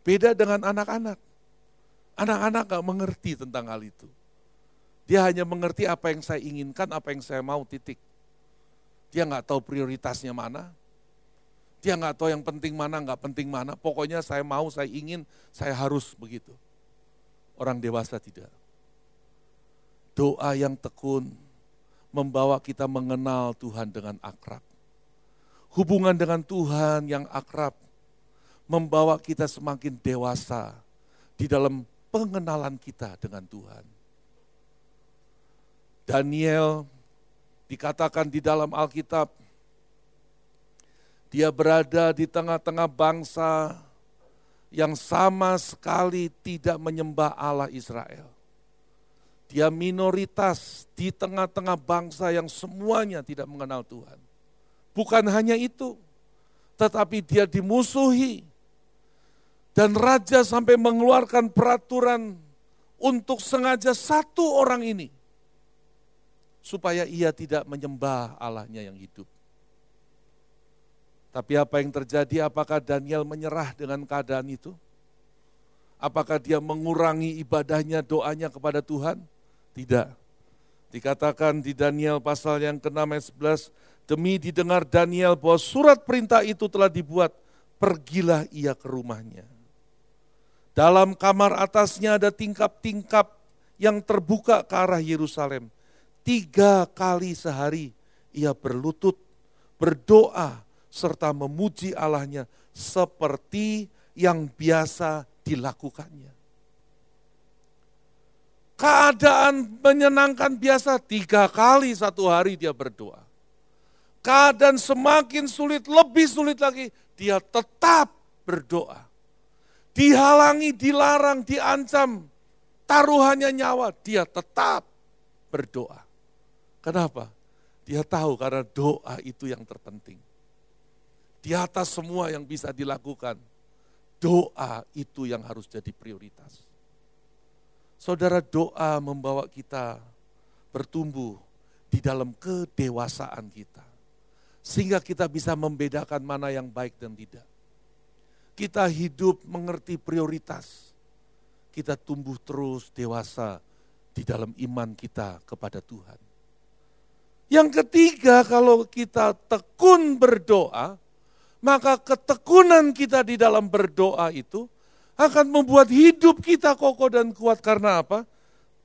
Beda 0.00 0.32
dengan 0.32 0.64
anak-anak. 0.64 1.18
Anak-anak 2.16 2.62
gak 2.68 2.84
mengerti 2.84 3.32
tentang 3.36 3.68
hal 3.68 3.80
itu. 3.80 4.08
Dia 5.10 5.26
hanya 5.26 5.42
mengerti 5.42 5.90
apa 5.90 6.14
yang 6.14 6.22
saya 6.22 6.38
inginkan, 6.38 6.86
apa 6.94 7.10
yang 7.10 7.18
saya 7.18 7.42
mau, 7.42 7.66
titik. 7.66 7.98
Dia 9.10 9.26
nggak 9.26 9.42
tahu 9.42 9.58
prioritasnya 9.58 10.30
mana, 10.30 10.70
dia 11.82 11.98
nggak 11.98 12.14
tahu 12.14 12.30
yang 12.30 12.46
penting 12.46 12.78
mana, 12.78 13.02
nggak 13.02 13.18
penting 13.18 13.50
mana. 13.50 13.74
Pokoknya 13.74 14.22
saya 14.22 14.46
mau, 14.46 14.70
saya 14.70 14.86
ingin, 14.86 15.26
saya 15.50 15.74
harus 15.74 16.14
begitu. 16.14 16.54
Orang 17.58 17.82
dewasa 17.82 18.22
tidak. 18.22 18.54
Doa 20.14 20.54
yang 20.54 20.78
tekun 20.78 21.34
membawa 22.14 22.62
kita 22.62 22.86
mengenal 22.86 23.50
Tuhan 23.58 23.90
dengan 23.90 24.14
akrab. 24.22 24.62
Hubungan 25.74 26.14
dengan 26.14 26.46
Tuhan 26.46 27.10
yang 27.10 27.26
akrab 27.34 27.74
membawa 28.70 29.18
kita 29.18 29.50
semakin 29.50 29.98
dewasa 29.98 30.78
di 31.34 31.50
dalam 31.50 31.82
pengenalan 32.14 32.78
kita 32.78 33.18
dengan 33.18 33.42
Tuhan. 33.42 33.82
Daniel 36.06 36.86
dikatakan 37.66 38.30
di 38.30 38.38
dalam 38.38 38.70
Alkitab, 38.70 39.26
dia 41.34 41.50
berada 41.50 42.14
di 42.14 42.30
tengah-tengah 42.30 42.86
bangsa 42.86 43.74
yang 44.70 44.94
sama 44.94 45.58
sekali 45.58 46.30
tidak 46.42 46.78
menyembah 46.78 47.34
Allah 47.34 47.70
Israel. 47.74 48.30
Dia 49.50 49.66
minoritas 49.66 50.86
di 50.94 51.10
tengah-tengah 51.10 51.74
bangsa 51.74 52.30
yang 52.30 52.46
semuanya 52.46 53.18
tidak 53.18 53.50
mengenal 53.50 53.82
Tuhan. 53.82 54.18
Bukan 54.94 55.26
hanya 55.26 55.58
itu, 55.58 55.98
tetapi 56.78 57.18
dia 57.22 57.50
dimusuhi. 57.50 58.49
Dan 59.80 59.96
raja 59.96 60.44
sampai 60.44 60.76
mengeluarkan 60.76 61.48
peraturan 61.48 62.36
untuk 63.00 63.40
sengaja 63.40 63.96
satu 63.96 64.60
orang 64.60 64.84
ini 64.84 65.08
supaya 66.60 67.08
ia 67.08 67.32
tidak 67.32 67.64
menyembah 67.64 68.36
Allahnya 68.36 68.84
yang 68.84 68.92
hidup. 68.92 69.24
Tapi 71.32 71.56
apa 71.56 71.80
yang 71.80 71.88
terjadi? 71.96 72.44
Apakah 72.44 72.76
Daniel 72.76 73.24
menyerah 73.24 73.72
dengan 73.72 74.04
keadaan 74.04 74.52
itu? 74.52 74.76
Apakah 75.96 76.36
dia 76.36 76.60
mengurangi 76.60 77.40
ibadahnya, 77.40 78.04
doanya 78.04 78.52
kepada 78.52 78.84
Tuhan? 78.84 79.16
Tidak. 79.72 80.12
Dikatakan 80.92 81.64
di 81.64 81.72
Daniel 81.72 82.20
pasal 82.20 82.60
yang 82.60 82.76
ke-6 82.76 83.00
ayat 83.00 83.24
11, 83.72 83.72
demi 84.04 84.36
didengar 84.36 84.84
Daniel 84.84 85.40
bahwa 85.40 85.56
surat 85.56 86.04
perintah 86.04 86.44
itu 86.44 86.68
telah 86.68 86.92
dibuat, 86.92 87.32
pergilah 87.80 88.44
ia 88.52 88.76
ke 88.76 88.84
rumahnya. 88.84 89.59
Dalam 90.80 91.12
kamar 91.12 91.60
atasnya 91.60 92.16
ada 92.16 92.32
tingkap-tingkap 92.32 93.36
yang 93.76 94.00
terbuka 94.00 94.64
ke 94.64 94.72
arah 94.72 94.96
Yerusalem 94.96 95.68
Tiga 96.24 96.88
kali 96.88 97.36
sehari 97.36 97.92
ia 98.32 98.56
berlutut, 98.56 99.20
berdoa, 99.76 100.62
serta 100.88 101.36
memuji 101.36 101.92
Allahnya 101.92 102.46
seperti 102.70 103.90
yang 104.14 104.46
biasa 104.46 105.26
dilakukannya. 105.42 106.30
Keadaan 108.78 109.76
menyenangkan 109.82 110.56
biasa 110.56 110.96
tiga 111.02 111.50
kali 111.50 111.92
satu 111.92 112.30
hari 112.30 112.56
dia 112.56 112.72
berdoa. 112.72 113.20
Keadaan 114.22 114.78
semakin 114.78 115.44
sulit, 115.50 115.84
lebih 115.90 116.30
sulit 116.30 116.56
lagi, 116.62 116.88
dia 117.18 117.42
tetap 117.42 118.14
berdoa. 118.46 119.09
Dihalangi, 119.90 120.70
dilarang, 120.72 121.42
diancam, 121.42 122.30
taruhannya 122.86 123.50
nyawa, 123.50 123.90
dia 124.02 124.22
tetap 124.22 124.86
berdoa. 125.50 126.02
Kenapa? 126.80 127.28
Dia 127.84 128.06
tahu 128.06 128.38
karena 128.38 128.62
doa 128.62 129.18
itu 129.26 129.50
yang 129.50 129.66
terpenting. 129.66 130.18
Di 131.40 131.56
atas 131.56 131.90
semua 131.90 132.30
yang 132.30 132.46
bisa 132.46 132.70
dilakukan, 132.70 133.34
doa 134.20 134.84
itu 134.94 135.26
yang 135.26 135.42
harus 135.42 135.66
jadi 135.66 135.90
prioritas. 135.90 136.62
Saudara, 138.00 138.38
doa 138.40 138.96
membawa 139.02 139.44
kita 139.50 140.00
bertumbuh 140.70 141.36
di 141.90 141.98
dalam 141.98 142.32
kedewasaan 142.32 143.50
kita. 143.50 143.82
Sehingga 144.62 145.02
kita 145.02 145.26
bisa 145.26 145.56
membedakan 145.58 146.22
mana 146.22 146.52
yang 146.52 146.68
baik 146.70 146.94
dan 147.00 147.16
tidak. 147.16 147.44
Kita 148.54 148.84
hidup 148.86 149.42
mengerti 149.48 149.96
prioritas. 149.96 150.92
Kita 151.70 151.96
tumbuh 151.96 152.36
terus 152.42 152.90
dewasa 152.92 153.62
di 154.10 154.26
dalam 154.26 154.52
iman 154.58 154.92
kita 154.92 155.40
kepada 155.46 155.78
Tuhan. 155.80 156.18
Yang 157.50 157.82
ketiga, 157.82 158.46
kalau 158.46 158.86
kita 158.86 159.34
tekun 159.34 160.14
berdoa, 160.18 160.94
maka 161.58 161.98
ketekunan 161.98 162.94
kita 162.94 163.26
di 163.26 163.34
dalam 163.34 163.66
berdoa 163.66 164.30
itu 164.30 164.70
akan 165.18 165.46
membuat 165.50 165.90
hidup 165.90 166.40
kita 166.40 166.78
kokoh 166.78 167.10
dan 167.10 167.34
kuat. 167.34 167.58
Karena 167.58 168.00
apa? 168.00 168.22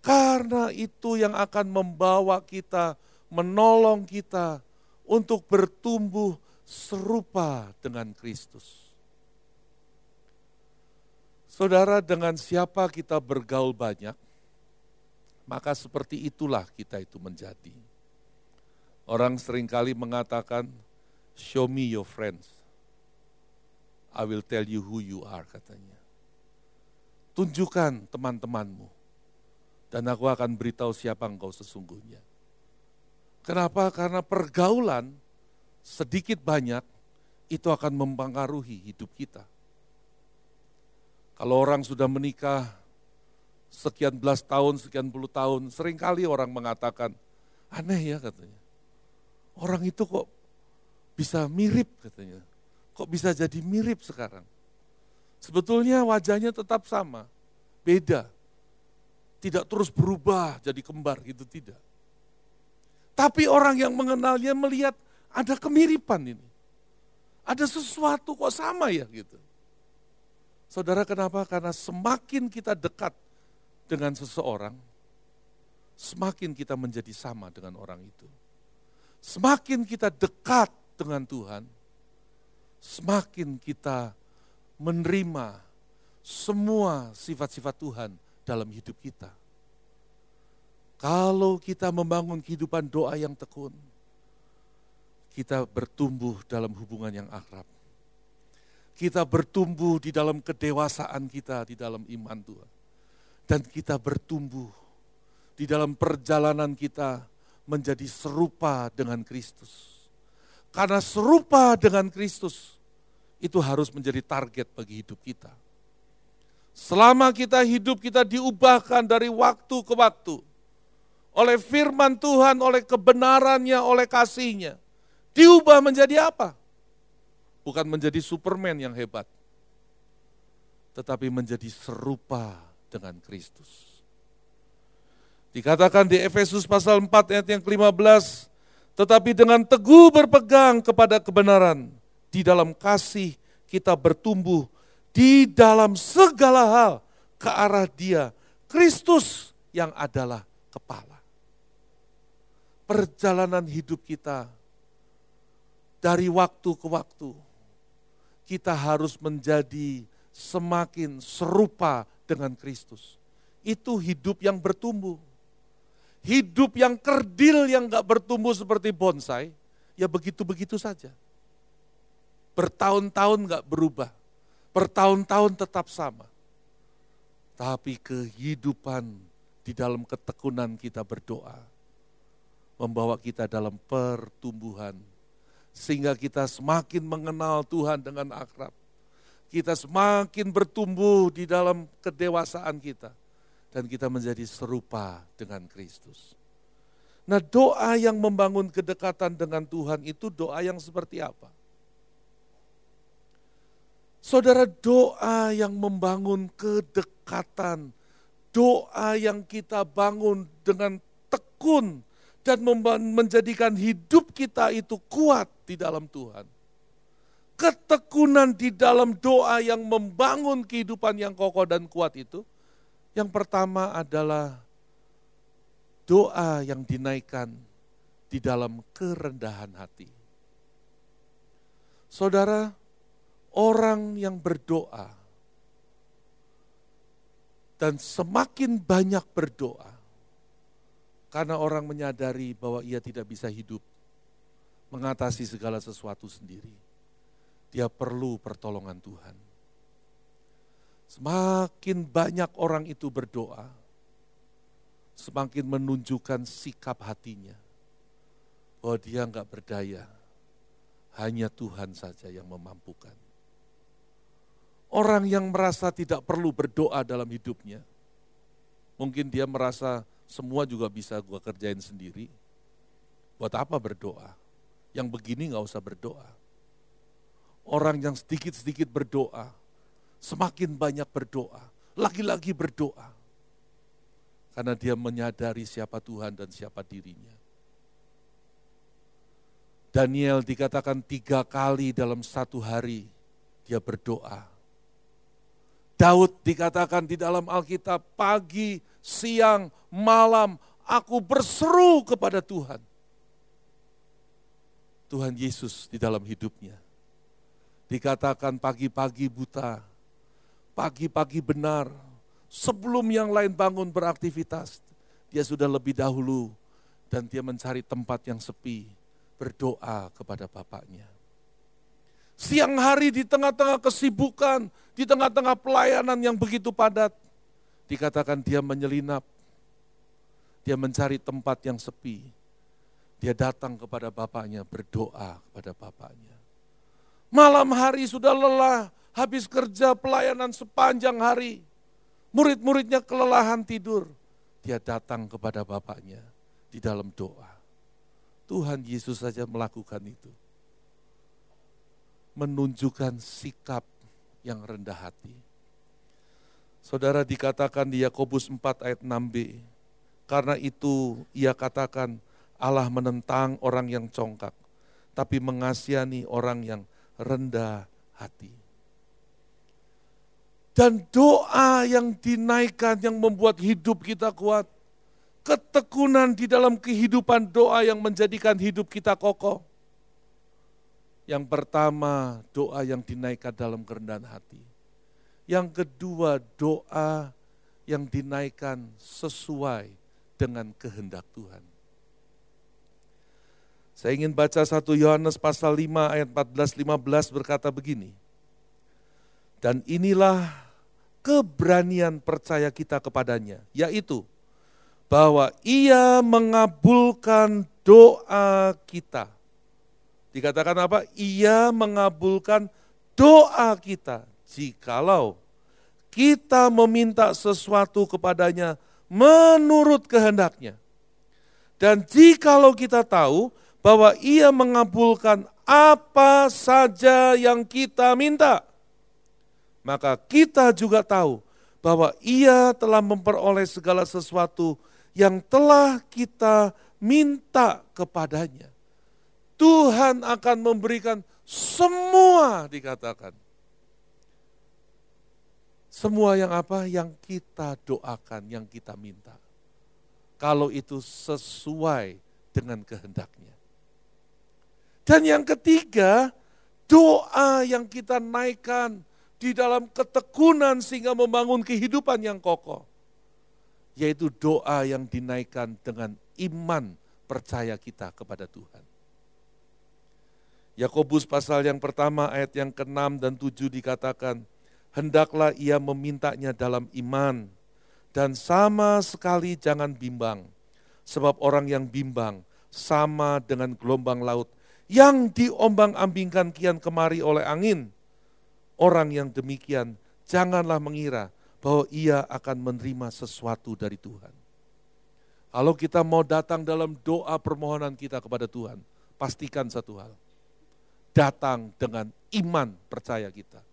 Karena 0.01 0.69
itu 0.69 1.17
yang 1.17 1.33
akan 1.33 1.65
membawa 1.71 2.41
kita, 2.41 2.97
menolong 3.29 4.05
kita 4.05 4.61
untuk 5.05 5.45
bertumbuh 5.45 6.37
serupa 6.65 7.69
dengan 7.81 8.13
Kristus. 8.17 8.84
Saudara, 11.55 12.03
dengan 12.03 12.35
siapa 12.35 12.83
kita 12.91 13.15
bergaul 13.15 13.71
banyak, 13.71 14.11
maka 15.47 15.71
seperti 15.71 16.27
itulah 16.27 16.67
kita 16.75 16.99
itu 16.99 17.15
menjadi. 17.15 17.71
Orang 19.07 19.39
sering 19.39 19.63
kali 19.63 19.95
mengatakan, 19.95 20.67
show 21.31 21.63
me 21.63 21.87
your 21.87 22.03
friends. 22.03 22.51
I 24.11 24.27
will 24.27 24.43
tell 24.43 24.67
you 24.67 24.83
who 24.83 24.99
you 24.99 25.23
are, 25.23 25.47
katanya. 25.47 25.95
Tunjukkan 27.39 28.11
teman-temanmu, 28.11 28.91
dan 29.95 30.11
aku 30.11 30.27
akan 30.27 30.59
beritahu 30.59 30.91
siapa 30.91 31.23
engkau 31.23 31.55
sesungguhnya. 31.55 32.19
Kenapa? 33.47 33.95
Karena 33.95 34.19
pergaulan 34.19 35.15
sedikit 35.79 36.43
banyak 36.43 36.83
itu 37.47 37.71
akan 37.71 37.95
mempengaruhi 37.95 38.91
hidup 38.91 39.07
kita. 39.15 39.54
Kalau 41.35 41.55
orang 41.59 41.83
sudah 41.83 42.07
menikah 42.07 42.67
sekian 43.67 44.15
belas 44.15 44.39
tahun, 44.39 44.79
sekian 44.79 45.11
puluh 45.11 45.27
tahun, 45.27 45.67
sering 45.69 45.99
kali 45.99 46.23
orang 46.23 46.47
mengatakan, 46.47 47.11
aneh 47.67 48.15
ya 48.15 48.17
katanya 48.23 48.65
orang 49.59 49.87
itu 49.87 50.03
kok 50.03 50.27
bisa 51.15 51.47
mirip 51.47 51.87
katanya. 52.03 52.43
Kok 52.95 53.07
bisa 53.11 53.35
jadi 53.35 53.59
mirip 53.59 53.99
sekarang? 54.03 54.43
Sebetulnya 55.43 56.03
wajahnya 56.07 56.55
tetap 56.55 56.87
sama, 56.87 57.27
beda. 57.83 58.27
Tidak 59.43 59.67
terus 59.67 59.91
berubah 59.91 60.57
jadi 60.63 60.79
kembar 60.79 61.19
gitu, 61.27 61.43
tidak. 61.43 61.77
Tapi 63.15 63.47
orang 63.47 63.75
yang 63.79 63.91
mengenalnya 63.91 64.55
melihat 64.55 64.95
ada 65.31 65.59
kemiripan 65.59 66.35
ini. 66.35 66.47
Ada 67.45 67.67
sesuatu 67.67 68.33
kok 68.33 68.51
sama 68.51 68.89
ya 68.89 69.05
gitu. 69.11 69.37
Saudara 70.75 71.07
kenapa? 71.07 71.47
Karena 71.47 71.71
semakin 71.71 72.51
kita 72.51 72.75
dekat 72.75 73.15
dengan 73.87 74.11
seseorang, 74.11 74.75
semakin 75.95 76.51
kita 76.51 76.75
menjadi 76.75 77.15
sama 77.15 77.47
dengan 77.47 77.79
orang 77.79 78.03
itu. 78.03 78.27
Semakin 79.23 79.87
kita 79.87 80.11
dekat 80.11 80.67
dengan 80.99 81.23
Tuhan, 81.23 81.63
semakin 82.83 83.55
kita 83.55 84.11
menerima 84.75 85.63
semua 86.19 87.15
sifat-sifat 87.15 87.75
Tuhan 87.79 88.11
dalam 88.43 88.67
hidup 88.67 88.99
kita. 88.99 89.31
Kalau 90.99 91.55
kita 91.55 91.87
membangun 91.87 92.43
kehidupan 92.43 92.91
doa 92.91 93.15
yang 93.15 93.31
tekun, 93.31 93.71
kita 95.31 95.63
bertumbuh 95.71 96.43
dalam 96.51 96.75
hubungan 96.75 97.23
yang 97.23 97.29
akrab. 97.31 97.74
Kita 98.95 99.27
bertumbuh 99.27 99.99
di 99.99 100.15
dalam 100.15 100.39
kedewasaan 100.39 101.27
kita, 101.27 101.67
di 101.67 101.75
dalam 101.75 102.07
iman 102.07 102.39
Tuhan. 102.39 102.69
Dan 103.45 103.59
kita 103.61 103.99
bertumbuh 103.99 104.71
di 105.55 105.67
dalam 105.67 105.95
perjalanan 105.95 106.71
kita 106.75 107.23
menjadi 107.67 108.07
serupa 108.07 108.87
dengan 108.95 109.19
Kristus. 109.21 109.95
Karena 110.71 110.99
serupa 111.03 111.75
dengan 111.79 112.07
Kristus, 112.11 112.75
itu 113.39 113.59
harus 113.59 113.91
menjadi 113.91 114.19
target 114.23 114.67
bagi 114.75 115.03
hidup 115.03 115.19
kita. 115.23 115.51
Selama 116.75 117.31
kita 117.31 117.63
hidup, 117.63 118.03
kita 118.03 118.27
diubahkan 118.27 119.07
dari 119.07 119.31
waktu 119.31 119.77
ke 119.79 119.93
waktu. 119.95 120.43
Oleh 121.31 121.55
firman 121.59 122.19
Tuhan, 122.19 122.59
oleh 122.59 122.83
kebenarannya, 122.83 123.79
oleh 123.79 124.07
kasihnya. 124.07 124.75
Diubah 125.31 125.79
menjadi 125.79 126.27
apa? 126.31 126.55
Bukan 127.65 127.89
menjadi 127.89 128.21
Superman 128.21 128.77
yang 128.77 128.93
hebat. 128.93 129.25
Tetapi 130.93 131.33
menjadi 131.33 131.67
serupa 131.67 132.55
dengan 132.87 133.17
Kristus. 133.19 133.99
Dikatakan 135.51 136.05
di 136.05 136.19
Efesus 136.21 136.67
pasal 136.69 137.01
4 137.01 137.09
ayat 137.31 137.47
yang 137.47 137.63
ke-15, 137.63 138.47
tetapi 138.95 139.31
dengan 139.35 139.63
teguh 139.63 140.11
berpegang 140.11 140.83
kepada 140.83 141.19
kebenaran, 141.19 141.91
di 142.31 142.43
dalam 142.43 142.75
kasih 142.75 143.35
kita 143.67 143.95
bertumbuh 143.95 144.67
di 145.15 145.47
dalam 145.47 145.95
segala 145.95 146.63
hal 146.67 146.93
ke 147.39 147.47
arah 147.47 147.87
Dia, 147.87 148.35
Kristus 148.67 149.55
yang 149.71 149.95
adalah 149.95 150.43
kepala. 150.67 151.23
Perjalanan 152.83 153.63
hidup 153.63 154.03
kita 154.03 154.51
dari 156.03 156.27
waktu 156.27 156.69
ke 156.75 156.87
waktu, 156.91 157.31
kita 158.45 158.71
harus 158.71 159.17
menjadi 159.17 160.05
semakin 160.31 161.19
serupa 161.19 162.05
dengan 162.29 162.53
Kristus. 162.53 163.17
Itu 163.65 163.97
hidup 163.97 164.41
yang 164.41 164.61
bertumbuh. 164.61 165.17
Hidup 166.25 166.73
yang 166.77 166.97
kerdil 166.97 167.69
yang 167.69 167.85
gak 167.85 168.05
bertumbuh 168.05 168.53
seperti 168.53 168.89
bonsai, 168.89 169.53
ya 169.93 170.09
begitu-begitu 170.09 170.77
saja. 170.81 171.13
Bertahun-tahun 172.57 173.45
gak 173.45 173.65
berubah 173.69 174.09
bertahun-tahun 174.75 175.55
tetap 175.55 175.87
sama. 175.87 176.27
Tapi 177.55 177.95
kehidupan 177.95 179.07
di 179.63 179.71
dalam 179.71 180.03
ketekunan 180.03 180.75
kita 180.75 180.99
berdoa, 181.07 181.55
membawa 182.75 183.15
kita 183.15 183.47
dalam 183.47 183.79
pertumbuhan, 183.87 184.99
sehingga 185.75 186.15
kita 186.15 186.47
semakin 186.47 187.03
mengenal 187.03 187.67
Tuhan 187.67 187.99
dengan 187.99 188.31
akrab. 188.31 188.71
Kita 189.51 189.75
semakin 189.75 190.47
bertumbuh 190.49 191.27
di 191.27 191.43
dalam 191.43 191.85
kedewasaan 191.99 192.79
kita, 192.79 193.11
dan 193.75 193.83
kita 193.85 194.07
menjadi 194.07 194.47
serupa 194.47 195.19
dengan 195.35 195.67
Kristus. 195.67 196.33
Nah 197.27 197.43
doa 197.43 197.99
yang 197.99 198.15
membangun 198.15 198.71
kedekatan 198.71 199.35
dengan 199.35 199.67
Tuhan 199.67 200.07
itu 200.07 200.31
doa 200.31 200.63
yang 200.63 200.79
seperti 200.79 201.19
apa? 201.19 201.51
Saudara 204.23 204.65
doa 204.65 205.53
yang 205.53 205.75
membangun 205.77 206.49
kedekatan, 206.57 207.93
doa 208.49 209.13
yang 209.13 209.45
kita 209.45 209.85
bangun 209.85 210.49
dengan 210.65 210.97
tekun 211.29 212.01
dan 212.45 212.61
menjadikan 213.17 213.73
hidup 213.73 214.29
kita 214.29 214.69
itu 214.69 215.01
kuat 215.09 215.49
di 215.65 215.73
dalam 215.73 216.05
Tuhan. 216.05 216.45
Ketekunan 217.57 218.53
di 218.53 218.69
dalam 218.69 219.17
doa 219.17 219.57
yang 219.65 219.81
membangun 219.81 220.61
kehidupan 220.61 221.17
yang 221.17 221.33
kokoh 221.33 221.65
dan 221.65 221.89
kuat 221.89 222.13
itu, 222.13 222.45
yang 223.17 223.33
pertama 223.33 223.97
adalah 223.97 224.61
doa 226.05 226.61
yang 226.61 226.85
dinaikkan 226.85 227.49
di 228.29 228.37
dalam 228.37 228.85
kerendahan 228.93 229.73
hati. 229.73 230.11
Saudara, 232.11 232.69
orang 233.57 234.21
yang 234.21 234.37
berdoa 234.37 235.09
dan 237.81 237.97
semakin 237.97 238.77
banyak 238.77 239.23
berdoa 239.33 239.94
karena 241.29 241.59
orang 241.59 241.83
menyadari 241.85 242.55
bahwa 242.55 242.81
ia 242.85 243.01
tidak 243.03 243.27
bisa 243.27 243.51
hidup 243.51 243.81
mengatasi 244.93 245.43
segala 245.43 245.81
sesuatu 245.81 246.29
sendiri. 246.29 246.71
Dia 247.73 247.91
perlu 247.91 248.39
pertolongan 248.39 248.97
Tuhan. 249.03 249.35
Semakin 251.11 252.07
banyak 252.07 252.51
orang 252.55 252.87
itu 252.87 253.11
berdoa, 253.11 253.67
semakin 255.15 255.63
menunjukkan 255.67 256.47
sikap 256.47 257.03
hatinya 257.03 257.55
bahwa 258.79 258.97
dia 258.99 259.21
enggak 259.27 259.47
berdaya, 259.47 260.03
hanya 261.19 261.47
Tuhan 261.51 261.95
saja 261.95 262.27
yang 262.31 262.47
memampukan. 262.47 263.13
Orang 264.91 265.27
yang 265.27 265.51
merasa 265.51 265.91
tidak 265.91 266.23
perlu 266.23 266.55
berdoa 266.55 267.03
dalam 267.03 267.27
hidupnya. 267.27 267.83
Mungkin 268.95 269.27
dia 269.27 269.43
merasa 269.43 270.07
semua 270.25 270.65
juga 270.65 270.89
bisa 270.89 271.17
gue 271.21 271.39
kerjain 271.41 271.77
sendiri. 271.77 272.29
Buat 273.37 273.53
apa 273.57 273.77
berdoa? 273.77 274.33
Yang 274.95 275.07
begini 275.11 275.51
gak 275.51 275.65
usah 275.65 275.81
berdoa. 275.83 276.25
Orang 277.65 277.97
yang 277.97 278.13
sedikit-sedikit 278.13 278.85
berdoa, 278.85 279.49
semakin 280.21 280.77
banyak 280.77 281.09
berdoa, 281.09 281.61
lagi-lagi 281.97 282.53
berdoa. 282.53 283.09
Karena 284.53 284.77
dia 284.77 284.95
menyadari 284.95 285.67
siapa 285.67 285.99
Tuhan 285.99 286.31
dan 286.37 286.47
siapa 286.47 286.79
dirinya. 286.85 287.33
Daniel 289.91 290.43
dikatakan 290.43 290.99
tiga 291.03 291.43
kali 291.43 291.91
dalam 291.95 292.19
satu 292.19 292.59
hari 292.59 293.07
dia 293.63 293.79
berdoa 293.79 294.54
Daud 295.95 296.35
dikatakan 296.43 297.07
di 297.07 297.15
dalam 297.15 297.47
Alkitab, 297.47 298.03
pagi, 298.19 298.83
siang, 298.99 299.71
malam, 299.87 300.59
aku 300.83 301.23
berseru 301.23 302.03
kepada 302.03 302.43
Tuhan. 302.43 302.83
Tuhan 305.07 305.33
Yesus 305.39 305.87
di 305.87 305.95
dalam 305.95 306.19
hidupnya. 306.27 306.75
Dikatakan 307.87 308.59
pagi-pagi 308.59 309.31
buta, 309.31 309.79
pagi-pagi 310.75 311.39
benar, 311.39 311.87
sebelum 312.51 313.07
yang 313.07 313.31
lain 313.31 313.55
bangun 313.55 313.87
beraktivitas, 313.87 314.83
dia 315.31 315.45
sudah 315.47 315.69
lebih 315.69 315.95
dahulu 315.95 316.51
dan 317.07 317.23
dia 317.29 317.39
mencari 317.39 317.79
tempat 317.85 318.19
yang 318.27 318.41
sepi, 318.41 318.89
berdoa 319.39 320.11
kepada 320.11 320.49
Bapaknya. 320.49 321.14
Siang 322.35 322.75
hari 322.75 323.15
di 323.15 323.23
tengah-tengah 323.23 323.79
kesibukan, 323.79 324.67
di 324.91 325.07
tengah-tengah 325.07 325.55
pelayanan 325.55 326.19
yang 326.19 326.35
begitu 326.35 326.67
padat, 326.71 327.15
dikatakan 327.87 328.43
dia 328.43 328.59
menyelinap. 328.59 329.23
Dia 330.65 330.75
mencari 330.75 331.21
tempat 331.21 331.61
yang 331.63 331.77
sepi. 331.77 332.25
Dia 333.21 333.31
datang 333.37 333.77
kepada 333.79 334.09
bapaknya, 334.09 334.65
berdoa 334.65 335.39
kepada 335.39 335.71
bapaknya. 335.77 336.35
Malam 337.29 337.69
hari 337.71 338.09
sudah 338.09 338.33
lelah, 338.33 338.89
habis 339.13 339.45
kerja 339.45 339.93
pelayanan 339.93 340.51
sepanjang 340.51 341.21
hari. 341.21 341.61
Murid-muridnya 342.33 342.99
kelelahan 342.99 343.63
tidur. 343.63 344.09
Dia 344.65 344.81
datang 344.81 345.29
kepada 345.29 345.61
bapaknya 345.61 346.19
di 346.73 346.81
dalam 346.81 347.13
doa. 347.13 347.55
Tuhan 348.49 348.81
Yesus 348.83 349.21
saja 349.21 349.45
melakukan 349.45 350.01
itu 350.01 350.33
menunjukkan 352.35 353.17
sikap 353.17 353.81
yang 354.43 354.61
rendah 354.61 354.95
hati. 354.95 355.33
Saudara 356.85 357.25
dikatakan 357.25 357.89
di 357.89 358.05
Yakobus 358.05 358.45
4 358.45 358.85
ayat 358.85 359.01
6b, 359.01 359.57
karena 360.29 360.53
itu 360.61 361.25
ia 361.33 361.55
katakan 361.57 362.21
Allah 362.61 362.85
menentang 362.93 363.57
orang 363.65 363.89
yang 363.89 364.05
congkak, 364.05 364.53
tapi 365.17 365.41
mengasihani 365.41 366.29
orang 366.29 366.61
yang 366.61 366.81
rendah 367.17 367.89
hati. 368.13 368.53
Dan 370.75 371.07
doa 371.09 371.87
yang 371.87 372.13
dinaikkan 372.13 372.99
yang 372.99 373.17
membuat 373.17 373.57
hidup 373.63 374.03
kita 374.03 374.29
kuat, 374.35 374.67
ketekunan 375.41 376.35
di 376.35 376.45
dalam 376.51 376.75
kehidupan 376.75 377.47
doa 377.49 377.81
yang 377.81 377.97
menjadikan 377.97 378.59
hidup 378.59 378.91
kita 378.91 379.15
kokoh 379.15 379.63
yang 381.25 381.41
pertama, 381.45 382.45
doa 382.53 382.85
yang 382.85 383.01
dinaikkan 383.01 383.49
dalam 383.49 383.81
kerendahan 383.81 384.25
hati. 384.29 384.61
Yang 385.49 385.81
kedua, 385.81 386.37
doa 386.57 387.33
yang 387.89 388.05
dinaikkan 388.05 388.85
sesuai 389.01 389.89
dengan 390.37 390.69
kehendak 390.77 391.25
Tuhan. 391.33 391.61
Saya 393.97 394.13
ingin 394.13 394.33
baca 394.33 394.61
satu 394.61 394.93
Yohanes 394.93 395.37
pasal 395.37 395.73
5 395.73 396.13
ayat 396.13 396.29
14-15 396.29 397.33
berkata 397.33 397.73
begini. 397.73 398.13
Dan 399.57 399.81
inilah 399.89 400.45
keberanian 401.25 402.21
percaya 402.21 402.69
kita 402.69 403.01
kepadanya, 403.01 403.65
yaitu 403.73 404.21
bahwa 405.09 405.49
ia 405.65 406.21
mengabulkan 406.21 407.65
doa 407.81 408.77
kita 408.85 409.34
Dikatakan 410.35 410.75
apa? 410.83 411.07
Ia 411.15 411.71
mengabulkan 411.71 412.67
doa 413.15 413.71
kita 413.79 414.27
jikalau 414.43 415.39
kita 416.15 416.71
meminta 416.71 417.35
sesuatu 417.35 418.07
kepadanya 418.07 418.79
menurut 419.11 420.07
kehendaknya. 420.07 420.79
Dan 421.75 422.07
jikalau 422.07 422.71
kita 422.71 423.03
tahu 423.03 423.51
bahwa 423.83 424.15
ia 424.23 424.47
mengabulkan 424.55 425.43
apa 425.67 426.47
saja 426.47 427.35
yang 427.35 427.67
kita 427.67 428.15
minta, 428.15 428.63
maka 429.83 430.15
kita 430.15 430.71
juga 430.71 431.03
tahu 431.03 431.43
bahwa 431.83 432.15
ia 432.23 432.71
telah 432.71 433.03
memperoleh 433.03 433.67
segala 433.67 434.07
sesuatu 434.07 434.79
yang 435.11 435.43
telah 435.43 435.99
kita 436.07 436.71
minta 436.95 437.83
kepadanya. 437.91 438.71
Tuhan 439.55 440.21
akan 440.21 440.57
memberikan 440.59 441.23
semua 441.45 442.67
dikatakan 442.67 443.35
semua 445.95 446.35
yang 446.35 446.51
apa? 446.51 446.83
Yang 446.91 447.15
kita 447.23 447.79
doakan, 447.87 448.51
yang 448.51 448.67
kita 448.67 448.99
minta. 448.99 449.31
Kalau 450.35 450.67
itu 450.67 450.99
sesuai 450.99 452.19
dengan 452.51 452.83
kehendaknya. 452.83 453.55
Dan 455.07 455.23
yang 455.23 455.47
ketiga, 455.47 456.35
doa 456.91 457.63
yang 457.63 457.87
kita 457.87 458.19
naikkan 458.19 458.99
di 459.39 459.55
dalam 459.55 459.87
ketekunan 459.87 460.83
sehingga 460.83 461.15
membangun 461.15 461.63
kehidupan 461.63 462.19
yang 462.19 462.43
kokoh. 462.43 462.83
Yaitu 463.95 464.27
doa 464.35 464.83
yang 464.83 465.07
dinaikkan 465.07 465.79
dengan 465.79 466.11
iman 466.43 466.91
percaya 467.23 467.79
kita 467.79 468.11
kepada 468.11 468.51
Tuhan. 468.51 468.84
Yakobus 470.75 471.23
pasal 471.23 471.63
yang 471.63 471.79
pertama 471.79 472.27
ayat 472.27 472.51
yang 472.51 472.67
ke-6 472.67 473.23
dan 473.23 473.33
7 473.39 473.71
dikatakan, 473.71 474.43
hendaklah 474.91 475.55
ia 475.55 475.79
memintanya 475.79 476.51
dalam 476.51 476.91
iman, 476.91 477.47
dan 478.11 478.35
sama 478.35 478.99
sekali 478.99 479.55
jangan 479.55 479.95
bimbang, 479.95 480.43
sebab 481.07 481.39
orang 481.39 481.71
yang 481.71 481.87
bimbang 481.87 482.43
sama 482.67 483.39
dengan 483.39 483.71
gelombang 483.71 484.19
laut 484.19 484.51
yang 484.91 485.31
diombang-ambingkan 485.31 486.51
kian 486.51 486.77
kemari 486.77 487.23
oleh 487.23 487.47
angin. 487.47 487.89
Orang 488.75 489.15
yang 489.15 489.31
demikian 489.31 489.95
janganlah 490.27 490.83
mengira 490.83 491.31
bahwa 491.63 491.87
ia 491.87 492.27
akan 492.27 492.57
menerima 492.59 493.07
sesuatu 493.15 493.79
dari 493.79 493.95
Tuhan. 493.95 494.35
Kalau 495.55 495.71
kita 495.71 496.03
mau 496.03 496.19
datang 496.19 496.67
dalam 496.67 496.99
doa 496.99 497.39
permohonan 497.39 497.95
kita 497.95 498.19
kepada 498.19 498.43
Tuhan, 498.43 498.83
pastikan 499.15 499.71
satu 499.71 500.03
hal. 500.03 500.11
Datang 501.15 501.71
dengan 501.79 502.11
iman 502.35 502.75
percaya 502.91 503.31
kita 503.31 503.63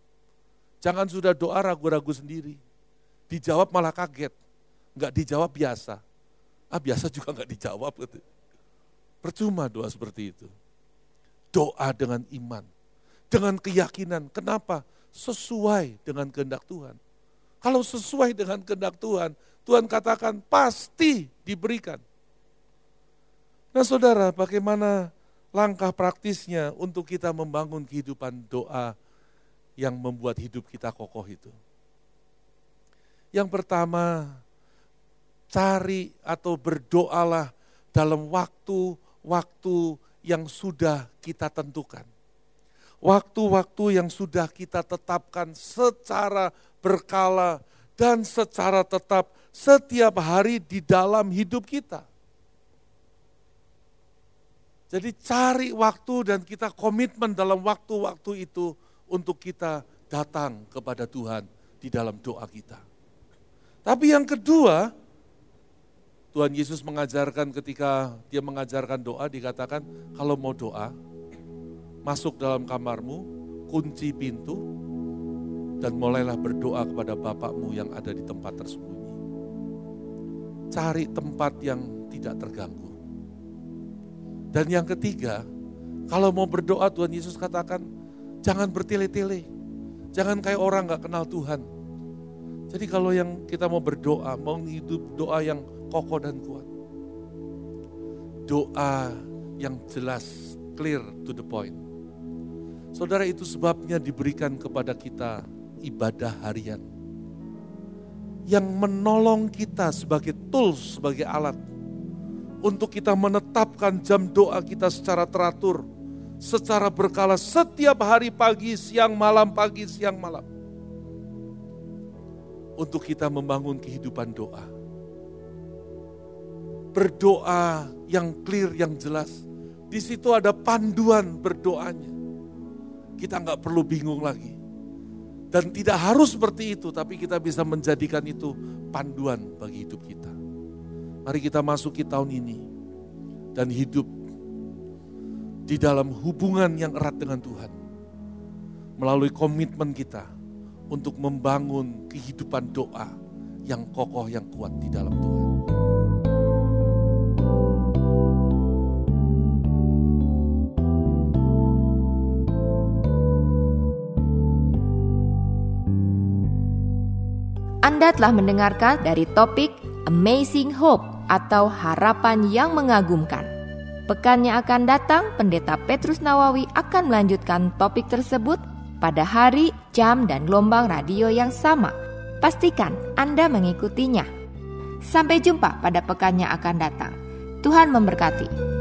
Jangan 0.83 1.07
sudah 1.07 1.31
doa 1.31 1.63
ragu-ragu 1.63 2.11
sendiri. 2.11 2.59
Dijawab 3.31 3.71
malah 3.71 3.95
kaget. 3.95 4.35
Enggak 4.99 5.15
dijawab 5.15 5.51
biasa. 5.55 6.03
Ah 6.67 6.83
biasa 6.83 7.07
juga 7.07 7.31
enggak 7.31 7.55
dijawab. 7.55 7.95
Gitu. 8.03 8.19
Percuma 9.23 9.71
doa 9.71 9.87
seperti 9.87 10.35
itu. 10.35 10.51
Doa 11.55 11.95
dengan 11.95 12.27
iman. 12.35 12.67
Dengan 13.31 13.55
keyakinan. 13.63 14.27
Kenapa? 14.35 14.83
Sesuai 15.15 16.03
dengan 16.03 16.27
kehendak 16.35 16.67
Tuhan. 16.67 16.99
Kalau 17.63 17.87
sesuai 17.87 18.35
dengan 18.35 18.59
kehendak 18.59 18.99
Tuhan, 18.99 19.39
Tuhan 19.63 19.87
katakan 19.87 20.43
pasti 20.51 21.31
diberikan. 21.47 22.03
Nah 23.71 23.87
saudara, 23.87 24.35
bagaimana 24.35 25.15
langkah 25.53 25.93
praktisnya 25.93 26.73
untuk 26.81 27.07
kita 27.07 27.31
membangun 27.31 27.85
kehidupan 27.85 28.49
doa 28.49 28.97
yang 29.77 29.95
membuat 29.95 30.41
hidup 30.41 30.65
kita 30.69 30.89
kokoh 30.91 31.25
itu. 31.29 31.53
Yang 33.33 33.49
pertama, 33.49 34.29
cari 35.53 36.13
atau 36.25 36.57
berdoalah 36.57 37.53
dalam 37.93 38.29
waktu-waktu 38.33 39.77
yang 40.25 40.49
sudah 40.49 41.09
kita 41.21 41.53
tentukan. 41.53 42.05
Waktu-waktu 43.03 44.01
yang 44.01 44.09
sudah 44.09 44.49
kita 44.49 44.81
tetapkan 44.81 45.53
secara 45.53 46.55
berkala 46.81 47.61
dan 47.99 48.25
secara 48.25 48.87
tetap 48.87 49.29
setiap 49.53 50.17
hari 50.23 50.63
di 50.63 50.81
dalam 50.81 51.29
hidup 51.29 51.69
kita. 51.69 52.12
Jadi 54.93 55.09
cari 55.25 55.73
waktu 55.73 56.15
dan 56.29 56.41
kita 56.45 56.69
komitmen 56.77 57.33
dalam 57.33 57.65
waktu-waktu 57.65 58.45
itu 58.45 58.77
untuk 59.09 59.41
kita 59.41 59.81
datang 60.05 60.69
kepada 60.69 61.09
Tuhan 61.09 61.49
di 61.81 61.89
dalam 61.89 62.21
doa 62.21 62.45
kita. 62.45 62.77
Tapi 63.81 64.13
yang 64.13 64.29
kedua, 64.29 64.93
Tuhan 66.37 66.53
Yesus 66.53 66.85
mengajarkan 66.85 67.57
ketika 67.57 68.13
dia 68.29 68.45
mengajarkan 68.45 69.01
doa, 69.01 69.33
dikatakan 69.33 69.81
kalau 70.13 70.37
mau 70.37 70.53
doa, 70.53 70.93
masuk 72.05 72.37
dalam 72.37 72.69
kamarmu, 72.69 73.25
kunci 73.73 74.13
pintu, 74.13 74.61
dan 75.81 75.97
mulailah 75.97 76.37
berdoa 76.37 76.85
kepada 76.85 77.17
Bapakmu 77.17 77.73
yang 77.73 77.89
ada 77.97 78.13
di 78.13 78.21
tempat 78.29 78.61
tersembunyi. 78.61 79.09
Cari 80.69 81.09
tempat 81.09 81.53
yang 81.65 81.81
tidak 82.13 82.37
terganggu. 82.45 82.92
Dan 84.53 84.69
yang 84.69 84.85
ketiga, 84.85 85.41
kalau 86.13 86.29
mau 86.29 86.45
berdoa 86.45 86.93
Tuhan 86.93 87.17
Yesus 87.17 87.41
katakan, 87.41 87.81
Jangan 88.43 88.69
bertele-tele. 88.75 89.47
Jangan 90.11 90.43
kayak 90.43 90.59
orang 90.59 90.91
gak 90.91 91.07
kenal 91.07 91.23
Tuhan. 91.25 91.63
Jadi 92.69 92.85
kalau 92.91 93.15
yang 93.15 93.47
kita 93.47 93.71
mau 93.71 93.79
berdoa, 93.79 94.35
mau 94.35 94.59
hidup 94.59 95.15
doa 95.15 95.39
yang 95.41 95.63
kokoh 95.89 96.19
dan 96.19 96.43
kuat. 96.43 96.67
Doa 98.51 99.15
yang 99.63 99.79
jelas, 99.87 100.59
clear 100.75 101.01
to 101.23 101.31
the 101.31 101.47
point. 101.47 101.79
Saudara 102.93 103.25
itu 103.25 103.47
sebabnya 103.47 103.97
diberikan 104.03 104.59
kepada 104.59 104.93
kita 104.93 105.47
ibadah 105.81 106.35
harian. 106.43 106.83
Yang 108.43 108.67
menolong 108.75 109.47
kita 109.47 109.95
sebagai 109.95 110.35
tools, 110.51 110.99
sebagai 110.99 111.25
alat. 111.25 111.55
Untuk 112.63 112.95
kita 112.95 113.19
menetapkan 113.19 113.99
jam 114.01 114.31
doa 114.31 114.63
kita 114.63 114.87
secara 114.87 115.27
teratur 115.27 115.83
secara 116.43 116.91
berkala 116.91 117.39
setiap 117.39 118.03
hari 118.03 118.35
pagi, 118.35 118.75
siang, 118.75 119.15
malam, 119.15 119.55
pagi, 119.55 119.87
siang, 119.87 120.19
malam. 120.19 120.43
Untuk 122.75 123.07
kita 123.07 123.31
membangun 123.31 123.79
kehidupan 123.79 124.35
doa. 124.35 124.67
Berdoa 126.91 127.87
yang 128.11 128.35
clear, 128.43 128.75
yang 128.75 128.99
jelas. 128.99 129.31
Di 129.87 130.03
situ 130.03 130.35
ada 130.35 130.51
panduan 130.51 131.39
berdoanya. 131.39 132.11
Kita 133.15 133.39
nggak 133.39 133.63
perlu 133.63 133.87
bingung 133.87 134.19
lagi. 134.19 134.59
Dan 135.47 135.71
tidak 135.71 136.01
harus 136.01 136.35
seperti 136.35 136.75
itu, 136.75 136.91
tapi 136.91 137.21
kita 137.21 137.39
bisa 137.39 137.63
menjadikan 137.63 138.25
itu 138.27 138.51
panduan 138.91 139.53
bagi 139.61 139.87
hidup 139.87 140.01
kita. 140.03 140.33
Mari 141.23 141.39
kita 141.39 141.63
masuki 141.63 142.03
tahun 142.03 142.35
ini 142.35 142.59
dan 143.55 143.71
hidup 143.71 144.03
di 145.63 145.79
dalam 145.79 146.11
hubungan 146.11 146.75
yang 146.75 146.99
erat 146.99 147.15
dengan 147.15 147.39
Tuhan. 147.39 147.71
Melalui 148.99 149.31
komitmen 149.31 149.95
kita 149.95 150.27
untuk 150.91 151.15
membangun 151.23 152.11
kehidupan 152.11 152.75
doa 152.75 153.07
yang 153.63 153.87
kokoh, 153.95 154.27
yang 154.27 154.43
kuat 154.51 154.75
di 154.83 154.91
dalam 154.91 155.15
Tuhan. 155.15 155.47
Anda 167.83 168.11
telah 168.11 168.35
mendengarkan 168.35 169.07
dari 169.07 169.23
topik 169.31 169.71
Amazing 170.11 170.75
Hope 170.75 171.12
atau 171.33 171.73
harapan 171.73 172.45
yang 172.53 172.77
mengagumkan. 172.77 173.49
Pekan 174.05 174.45
yang 174.45 174.61
akan 174.61 174.85
datang, 174.85 175.33
Pendeta 175.41 175.81
Petrus 175.89 176.21
Nawawi 176.21 176.69
akan 176.77 177.09
melanjutkan 177.09 177.73
topik 177.81 178.05
tersebut 178.13 178.61
pada 179.01 179.25
hari, 179.25 179.73
jam, 179.97 180.29
dan 180.29 180.45
gelombang 180.45 180.93
radio 180.93 181.33
yang 181.33 181.49
sama. 181.49 181.89
Pastikan 182.45 182.93
Anda 183.17 183.49
mengikutinya. 183.49 184.29
Sampai 185.01 185.41
jumpa 185.41 185.81
pada 185.81 186.05
pekan 186.05 186.37
yang 186.37 186.53
akan 186.53 186.77
datang. 186.77 187.15
Tuhan 187.65 187.89
memberkati. 187.89 188.72